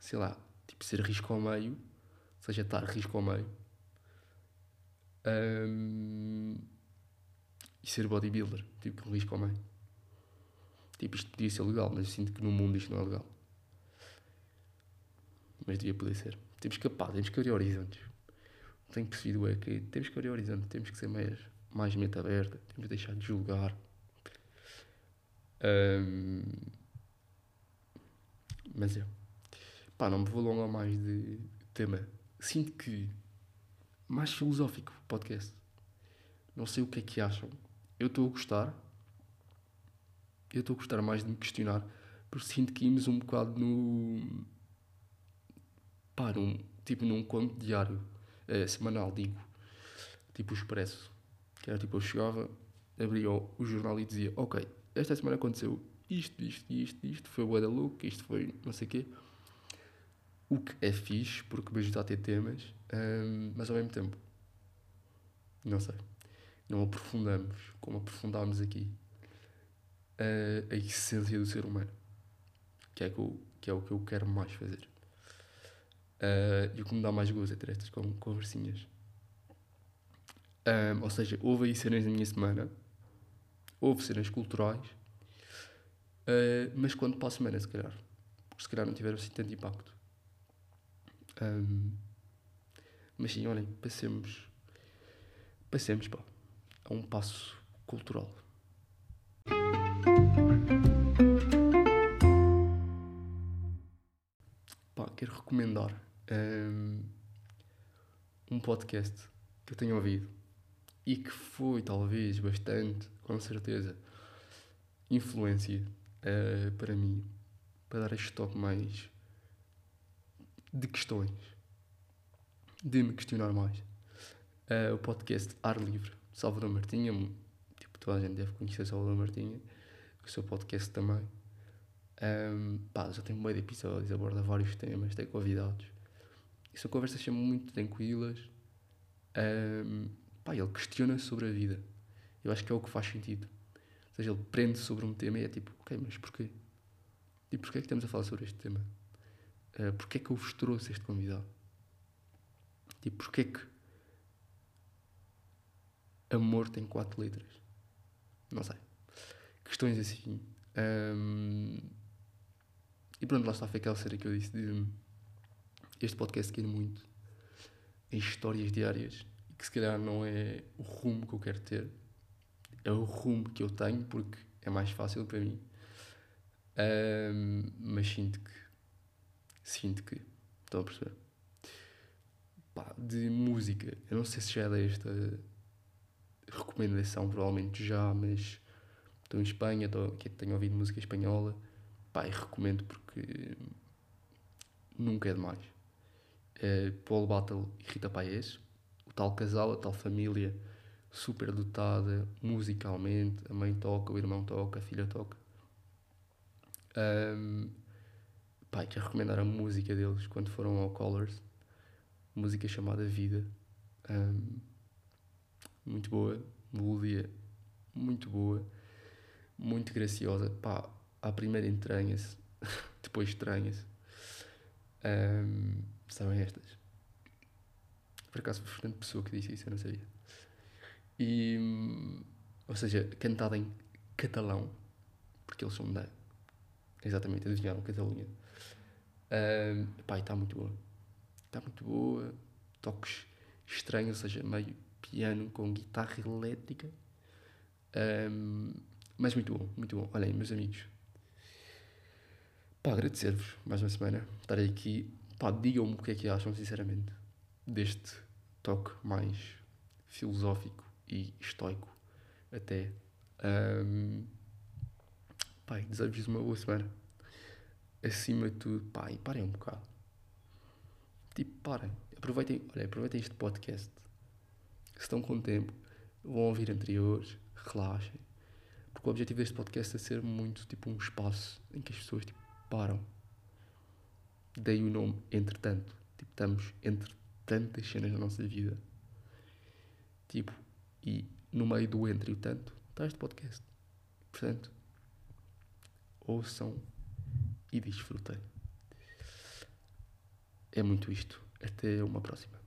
sei 0.00 0.18
lá, 0.18 0.36
tipo, 0.66 0.84
ser 0.84 1.00
risco 1.00 1.32
ao 1.32 1.40
meio. 1.40 1.72
Ou 1.72 2.42
seja, 2.42 2.62
estar 2.62 2.84
risco 2.84 3.16
ao 3.16 3.22
meio. 3.22 3.48
Um, 5.24 6.58
e 7.82 7.86
ser 7.88 8.08
bodybuilder, 8.08 8.64
tipo, 8.80 9.08
risco 9.10 9.34
ao 9.34 9.40
meio. 9.40 9.58
Tipo, 10.98 11.16
isto 11.16 11.30
podia 11.30 11.50
ser 11.50 11.62
legal, 11.62 11.90
mas 11.90 12.06
eu 12.06 12.12
sinto 12.12 12.32
que 12.32 12.42
no 12.42 12.50
mundo 12.50 12.76
isto 12.76 12.92
não 12.92 13.00
é 13.00 13.04
legal. 13.04 13.26
Mas 15.66 15.78
devia 15.78 15.94
poder 15.94 16.14
ser. 16.14 16.38
Temos 16.60 16.76
que, 16.76 16.88
pá, 16.88 17.06
temos 17.10 17.28
que 17.28 17.40
abrir 17.40 17.52
horizontes. 17.52 18.00
Tenho 18.92 19.06
percebido 19.06 19.48
é 19.48 19.56
que 19.56 19.80
temos 19.80 20.08
que 20.10 20.18
abrir 20.18 20.28
horizontes, 20.30 20.68
temos 20.68 20.90
que 20.90 20.96
ser 20.96 21.08
mais, 21.08 21.38
mais 21.70 21.96
mente 21.96 22.18
aberta, 22.18 22.58
temos 22.68 22.82
que 22.82 22.88
deixar 22.88 23.14
de 23.14 23.26
julgar. 23.26 23.74
Um, 25.64 26.42
mas 28.74 28.96
eu, 28.96 29.06
pá, 29.96 30.08
não 30.08 30.20
me 30.20 30.28
vou 30.28 30.40
alongar 30.40 30.68
mais 30.68 30.96
de 30.96 31.38
tema. 31.74 32.08
Sinto 32.40 32.72
que 32.72 33.08
mais 34.08 34.32
filosófico 34.32 34.92
o 34.92 35.06
podcast. 35.08 35.54
Não 36.54 36.66
sei 36.66 36.82
o 36.82 36.86
que 36.86 36.98
é 36.98 37.02
que 37.02 37.20
acham. 37.20 37.48
Eu 37.98 38.08
estou 38.08 38.26
a 38.26 38.30
gostar. 38.30 38.74
Eu 40.52 40.60
estou 40.60 40.74
a 40.74 40.76
gostar 40.76 41.00
mais 41.00 41.24
de 41.24 41.30
me 41.30 41.36
questionar, 41.36 41.82
porque 42.30 42.46
sinto 42.46 42.72
que 42.72 42.84
íamos 42.84 43.08
um 43.08 43.18
bocado 43.18 43.58
no 43.58 44.44
pá, 46.14 46.32
num, 46.32 46.58
tipo 46.84 47.04
num 47.04 47.24
conto 47.24 47.54
diário, 47.58 48.00
uh, 48.48 48.68
semanal, 48.68 49.10
digo, 49.12 49.40
tipo 50.34 50.52
o 50.52 50.56
Expresso, 50.56 51.10
que 51.62 51.70
era 51.70 51.78
tipo, 51.78 51.96
eu 51.96 52.00
chegava, 52.00 52.50
abria 52.98 53.30
o, 53.30 53.50
o 53.58 53.64
jornal 53.64 53.98
e 53.98 54.04
dizia, 54.04 54.32
ok, 54.36 54.68
esta 54.94 55.16
semana 55.16 55.36
aconteceu 55.36 55.80
isto, 56.18 56.42
isto, 56.42 56.72
isto, 56.72 57.06
isto, 57.06 57.28
foi 57.28 57.44
o 57.44 57.60
da 57.60 57.68
look, 57.68 58.06
isto 58.06 58.24
foi 58.24 58.54
não 58.64 58.72
sei 58.72 58.86
o 58.86 58.90
quê, 58.90 59.06
o 60.48 60.58
que 60.58 60.74
é 60.80 60.92
fixe, 60.92 61.42
porque 61.44 61.72
me 61.72 61.80
ajuda 61.80 62.00
a 62.00 62.04
ter 62.04 62.18
temas, 62.18 62.62
um, 62.92 62.96
ehm, 62.96 63.52
mas 63.56 63.70
ao 63.70 63.76
mesmo 63.76 63.90
tempo, 63.90 64.16
não 65.64 65.80
sei, 65.80 65.94
não 66.68 66.82
aprofundamos 66.82 67.56
como 67.80 67.98
aprofundámos 67.98 68.60
aqui 68.60 68.88
a, 70.18 70.74
a 70.74 70.76
essência 70.76 71.38
do 71.38 71.46
ser 71.46 71.64
humano, 71.64 71.90
que 72.94 73.04
é, 73.04 73.10
que, 73.10 73.18
eu, 73.18 73.40
que 73.60 73.70
é 73.70 73.72
o 73.72 73.80
que 73.80 73.90
eu 73.90 74.00
quero 74.00 74.26
mais 74.26 74.52
fazer. 74.52 74.88
Uh, 76.22 76.70
e 76.76 76.82
o 76.82 76.84
que 76.84 76.94
me 76.94 77.02
dá 77.02 77.10
mais 77.10 77.30
gozo 77.30 77.52
é 77.52 77.56
ter 77.56 77.70
estas 77.70 77.90
conversinhas. 78.20 78.86
Um, 80.64 81.02
ou 81.02 81.10
seja, 81.10 81.36
houve 81.42 81.64
aí 81.64 81.74
cenas 81.74 82.04
na 82.04 82.10
minha 82.10 82.24
semana, 82.24 82.70
houve 83.80 84.04
cenas 84.04 84.28
culturais, 84.28 84.80
uh, 86.32 86.72
mas 86.74 86.94
quando 86.94 87.16
para 87.16 87.28
a 87.28 87.30
semana, 87.30 87.58
se 87.60 87.68
calhar. 87.68 87.92
Porque 88.48 88.62
se 88.62 88.68
calhar 88.68 88.86
não 88.86 88.94
tiveram 88.94 89.16
assim 89.16 89.30
tanto 89.30 89.52
impacto. 89.52 89.94
Um, 91.40 91.90
mas 93.16 93.32
sim, 93.32 93.46
olhem, 93.46 93.66
passemos, 93.80 94.48
passemos 95.70 96.08
pá, 96.08 96.18
a 96.84 96.94
um 96.94 97.02
passo 97.02 97.56
cultural. 97.86 98.32
Pá, 104.94 105.08
quero 105.16 105.32
recomendar 105.32 106.00
um, 106.30 107.02
um 108.50 108.60
podcast 108.60 109.28
que 109.64 109.72
eu 109.72 109.76
tenho 109.76 109.96
ouvido 109.96 110.28
e 111.04 111.16
que 111.16 111.30
foi 111.30 111.82
talvez 111.82 112.38
bastante, 112.38 113.08
com 113.22 113.40
certeza, 113.40 113.96
influência 115.10 115.82
uh, 116.22 116.70
para 116.72 116.94
mim, 116.94 117.24
para 117.88 118.00
dar 118.00 118.12
este 118.12 118.32
toque 118.32 118.56
mais 118.56 119.10
de 120.72 120.88
questões, 120.88 121.30
de 122.82 123.02
me 123.02 123.12
questionar 123.12 123.52
mais. 123.52 123.78
Uh, 124.70 124.94
o 124.94 124.98
podcast 124.98 125.54
Ar 125.62 125.78
Livre, 125.78 126.12
Salvador 126.32 126.70
Martinha, 126.70 127.12
tipo, 127.78 127.98
toda 127.98 128.18
a 128.18 128.20
gente 128.20 128.34
deve 128.34 128.52
conhecer 128.52 128.86
Salvador 128.86 129.16
Martinha, 129.16 129.60
o 130.24 130.30
seu 130.30 130.42
podcast 130.42 130.90
também. 130.90 131.28
Pá, 132.94 133.10
já 133.10 133.20
tem 133.20 133.34
um 133.34 133.42
meio 133.42 133.54
de 133.54 133.60
episódios, 133.60 134.12
aborda 134.12 134.40
vários 134.42 134.76
temas, 134.76 135.12
tem 135.14 135.26
convidados. 135.26 135.84
E 136.72 136.78
são 136.78 136.88
conversas 136.88 137.20
sempre 137.20 137.40
muito 137.40 137.72
tranquilas. 137.72 138.38
Um, 139.36 140.08
pá, 140.44 140.54
ele 140.54 140.68
questiona 140.68 141.18
sobre 141.18 141.48
a 141.48 141.50
vida. 141.50 141.82
Eu 142.44 142.52
acho 142.52 142.64
que 142.64 142.72
é 142.72 142.74
o 142.74 142.80
que 142.80 142.88
faz 142.88 143.06
sentido. 143.06 143.48
Ou 144.12 144.16
seja, 144.16 144.30
ele 144.30 144.44
prende 144.50 144.78
sobre 144.78 145.06
um 145.06 145.14
tema 145.14 145.38
e 145.38 145.44
é 145.44 145.48
tipo, 145.48 145.72
ok, 145.80 145.98
mas 146.04 146.18
porquê? 146.18 146.50
E 147.50 147.56
porquê 147.56 147.78
é 147.78 147.80
que 147.80 147.86
estamos 147.86 148.04
a 148.04 148.08
falar 148.08 148.24
sobre 148.24 148.44
este 148.44 148.58
tema? 148.58 148.84
Uh, 149.78 149.92
porquê 149.94 150.18
é 150.18 150.20
que 150.20 150.30
eu 150.30 150.36
vos 150.36 150.52
trouxe 150.52 150.92
este 150.92 151.02
convidado? 151.02 151.46
Tipo, 153.00 153.16
porquê 153.16 153.40
é 153.40 153.44
que 153.44 153.60
amor 156.30 156.68
tem 156.68 156.86
quatro 156.86 157.20
letras? 157.20 157.48
Não 158.50 158.62
sei. 158.62 158.76
Questões 159.64 159.98
assim. 159.98 160.40
Um, 160.76 161.78
e 163.20 163.26
pronto, 163.26 163.46
lá 163.46 163.52
está, 163.52 163.66
foi 163.66 163.80
aquela 163.80 163.96
série 163.96 164.18
que 164.18 164.26
eu 164.26 164.38
disse 164.38 164.50
de 164.50 164.86
este 166.00 166.16
podcast 166.16 166.52
quer 166.52 166.64
muito 166.64 167.06
em 168.10 168.18
histórias 168.18 168.72
diárias 168.72 169.24
que 169.56 169.64
se 169.64 169.70
calhar 169.70 169.98
não 169.98 170.24
é 170.24 170.64
o 170.76 170.82
rumo 170.82 171.24
que 171.24 171.32
eu 171.32 171.38
quero 171.38 171.60
ter, 171.60 171.88
é 172.84 172.90
o 172.90 173.04
rumo 173.04 173.48
que 173.50 173.62
eu 173.62 173.70
tenho 173.70 174.04
porque 174.04 174.38
é 174.62 174.70
mais 174.70 174.90
fácil 174.90 175.24
para 175.24 175.40
mim. 175.40 175.58
Um, 176.76 177.64
mas 177.80 178.08
sinto 178.08 178.40
que 178.40 178.50
sinto 179.62 180.02
que 180.02 180.20
estão 180.64 180.80
a 180.80 180.84
perceber? 180.84 181.12
Pá, 182.74 182.94
de 182.96 183.28
música, 183.28 183.96
eu 184.10 184.16
não 184.16 184.24
sei 184.24 184.40
se 184.40 184.52
já 184.52 184.68
dei 184.68 184.86
esta, 184.86 185.10
recomendação, 186.52 187.28
provavelmente 187.28 187.84
já, 187.84 188.12
mas 188.14 188.60
estou 189.24 189.40
em 189.40 189.42
Espanha, 189.42 189.86
estou, 189.86 190.10
tenho 190.36 190.52
ouvido 190.52 190.76
música 190.76 190.98
espanhola, 190.98 191.56
pá, 192.12 192.26
e 192.26 192.30
recomendo 192.30 192.84
porque 192.84 193.56
nunca 194.98 195.30
é 195.30 195.34
demais. 195.34 195.58
É 196.60 196.90
Paul 197.04 197.26
Battle 197.26 197.68
e 197.80 197.92
Rita 197.92 198.08
Paes, 198.08 198.58
o 199.06 199.12
tal 199.14 199.34
casal, 199.34 199.72
a 199.72 199.76
tal 199.76 199.92
família 199.92 200.54
super 201.12 201.52
dotada 201.52 202.26
musicalmente, 202.40 203.42
a 203.48 203.54
mãe 203.54 203.74
toca, 203.74 204.12
o 204.12 204.18
irmão 204.18 204.42
toca, 204.42 204.78
a 204.78 204.82
filha 204.82 205.06
toca. 205.06 205.36
Um, 206.96 207.70
pá, 208.70 208.86
quero 208.86 209.04
recomendar 209.04 209.38
a 209.38 209.44
música 209.44 209.94
deles 209.94 210.26
quando 210.26 210.50
foram 210.50 210.78
ao 210.78 210.90
Colors, 210.90 211.40
música 212.34 212.66
chamada 212.66 213.04
Vida. 213.04 213.46
Um, 214.08 214.58
muito 215.84 216.08
boa, 216.10 216.42
melodia 216.72 217.28
muito 217.94 218.28
boa, 218.28 218.66
muito 219.58 219.92
graciosa. 219.92 220.50
Pá, 220.50 220.88
à 221.20 221.30
primeira 221.30 221.66
entranha-se, 221.66 222.36
depois 223.02 223.28
estranha-se. 223.28 223.84
Um, 225.04 225.82
sabem 226.08 226.40
estas? 226.40 226.64
Por 228.30 228.40
acaso 228.40 228.62
foi 228.62 228.90
a 228.90 228.92
pessoa 228.94 229.22
que 229.22 229.30
disse 229.30 229.52
isso, 229.52 229.66
eu 229.66 229.72
não 229.72 229.78
sabia. 229.78 230.11
E, 231.18 231.58
ou 232.66 232.76
seja, 232.76 233.04
cantada 233.18 233.56
em 233.56 233.66
catalão, 234.16 234.70
porque 235.46 235.64
eles 235.64 235.74
são 235.74 235.90
da. 235.92 236.06
Exatamente, 237.04 237.48
adivinharam, 237.48 237.82
Catalunha. 237.82 238.26
Um, 239.32 239.86
pá, 240.06 240.18
está 240.18 240.36
muito 240.36 240.56
boa. 240.56 240.72
Está 241.46 241.60
muito 241.60 241.84
boa. 241.84 242.34
Toques 242.80 243.26
estranhos, 243.66 244.18
ou 244.18 244.28
seja, 244.28 244.42
meio 244.42 244.74
piano 245.00 245.50
com 245.50 245.72
guitarra 245.72 246.16
elétrica. 246.24 246.88
Um, 248.30 248.72
mas 249.18 249.34
muito 249.34 249.56
bom, 249.56 249.68
muito 249.76 249.96
bom. 249.96 250.08
Olhem, 250.14 250.32
meus 250.32 250.52
amigos. 250.52 250.86
Pá, 252.82 252.92
agradecer-vos 252.92 253.54
mais 253.66 253.82
uma 253.82 253.88
semana. 253.88 254.26
Estarei 254.40 254.68
aqui. 254.68 255.10
Pá, 255.38 255.50
digam-me 255.50 255.94
o 255.94 255.96
que 255.96 256.12
é 256.12 256.14
que 256.14 256.28
acham, 256.28 256.54
sinceramente, 256.54 257.12
deste 257.66 258.12
toque 258.62 258.92
mais 259.04 259.36
filosófico 260.08 260.91
e 261.12 261.34
estoico 261.38 261.88
até. 262.50 262.90
Um, 263.44 264.24
pá, 265.66 265.78
desejo-vos 265.78 266.26
uma 266.26 266.40
boa 266.40 266.56
semana. 266.56 266.90
Acima 268.02 268.50
de 268.50 268.56
tudo, 268.56 268.90
e 269.10 269.18
parem 269.18 269.42
um 269.42 269.48
bocado. 269.48 269.82
Tipo, 271.34 271.50
parem. 271.62 271.92
Aproveitem, 272.16 272.62
olha, 272.74 272.86
aproveitem 272.86 273.20
este 273.20 273.34
podcast. 273.34 273.90
Se 274.96 275.02
estão 275.02 275.20
com 275.20 275.40
tempo, 275.40 275.72
vão 276.24 276.42
ouvir 276.42 276.70
anteriores, 276.70 277.36
relaxem. 277.54 278.20
Porque 278.92 279.08
o 279.08 279.10
objetivo 279.10 279.38
deste 279.38 279.54
podcast 279.54 279.96
é 279.96 279.98
ser 279.98 280.22
muito 280.22 280.66
tipo 280.66 280.90
um 280.90 280.96
espaço 280.96 281.62
em 281.72 281.80
que 281.80 281.92
as 281.92 281.98
pessoas 281.98 282.24
tipo, 282.24 282.38
param. 282.70 283.04
Dei 284.56 284.82
o 284.82 284.90
nome 284.90 285.22
entretanto. 285.30 285.94
Tipo, 286.18 286.30
estamos 286.30 286.74
entre 286.82 287.14
tantas 287.46 287.86
cenas 287.88 288.12
na 288.12 288.18
nossa 288.18 288.46
vida. 288.46 288.76
Tipo, 290.28 290.52
e 291.02 291.28
no 291.52 291.66
meio 291.66 291.88
do 291.88 292.08
entre 292.08 292.30
e 292.30 292.34
o 292.34 292.36
tanto, 292.36 292.74
está 292.90 293.06
este 293.06 293.18
podcast. 293.18 293.62
Portanto, 294.30 294.72
ouçam 296.20 296.80
e 297.72 297.80
desfrutem. 297.80 298.38
É 300.70 300.82
muito 300.82 301.12
isto. 301.12 301.40
Até 301.60 302.02
uma 302.02 302.20
próxima. 302.20 302.61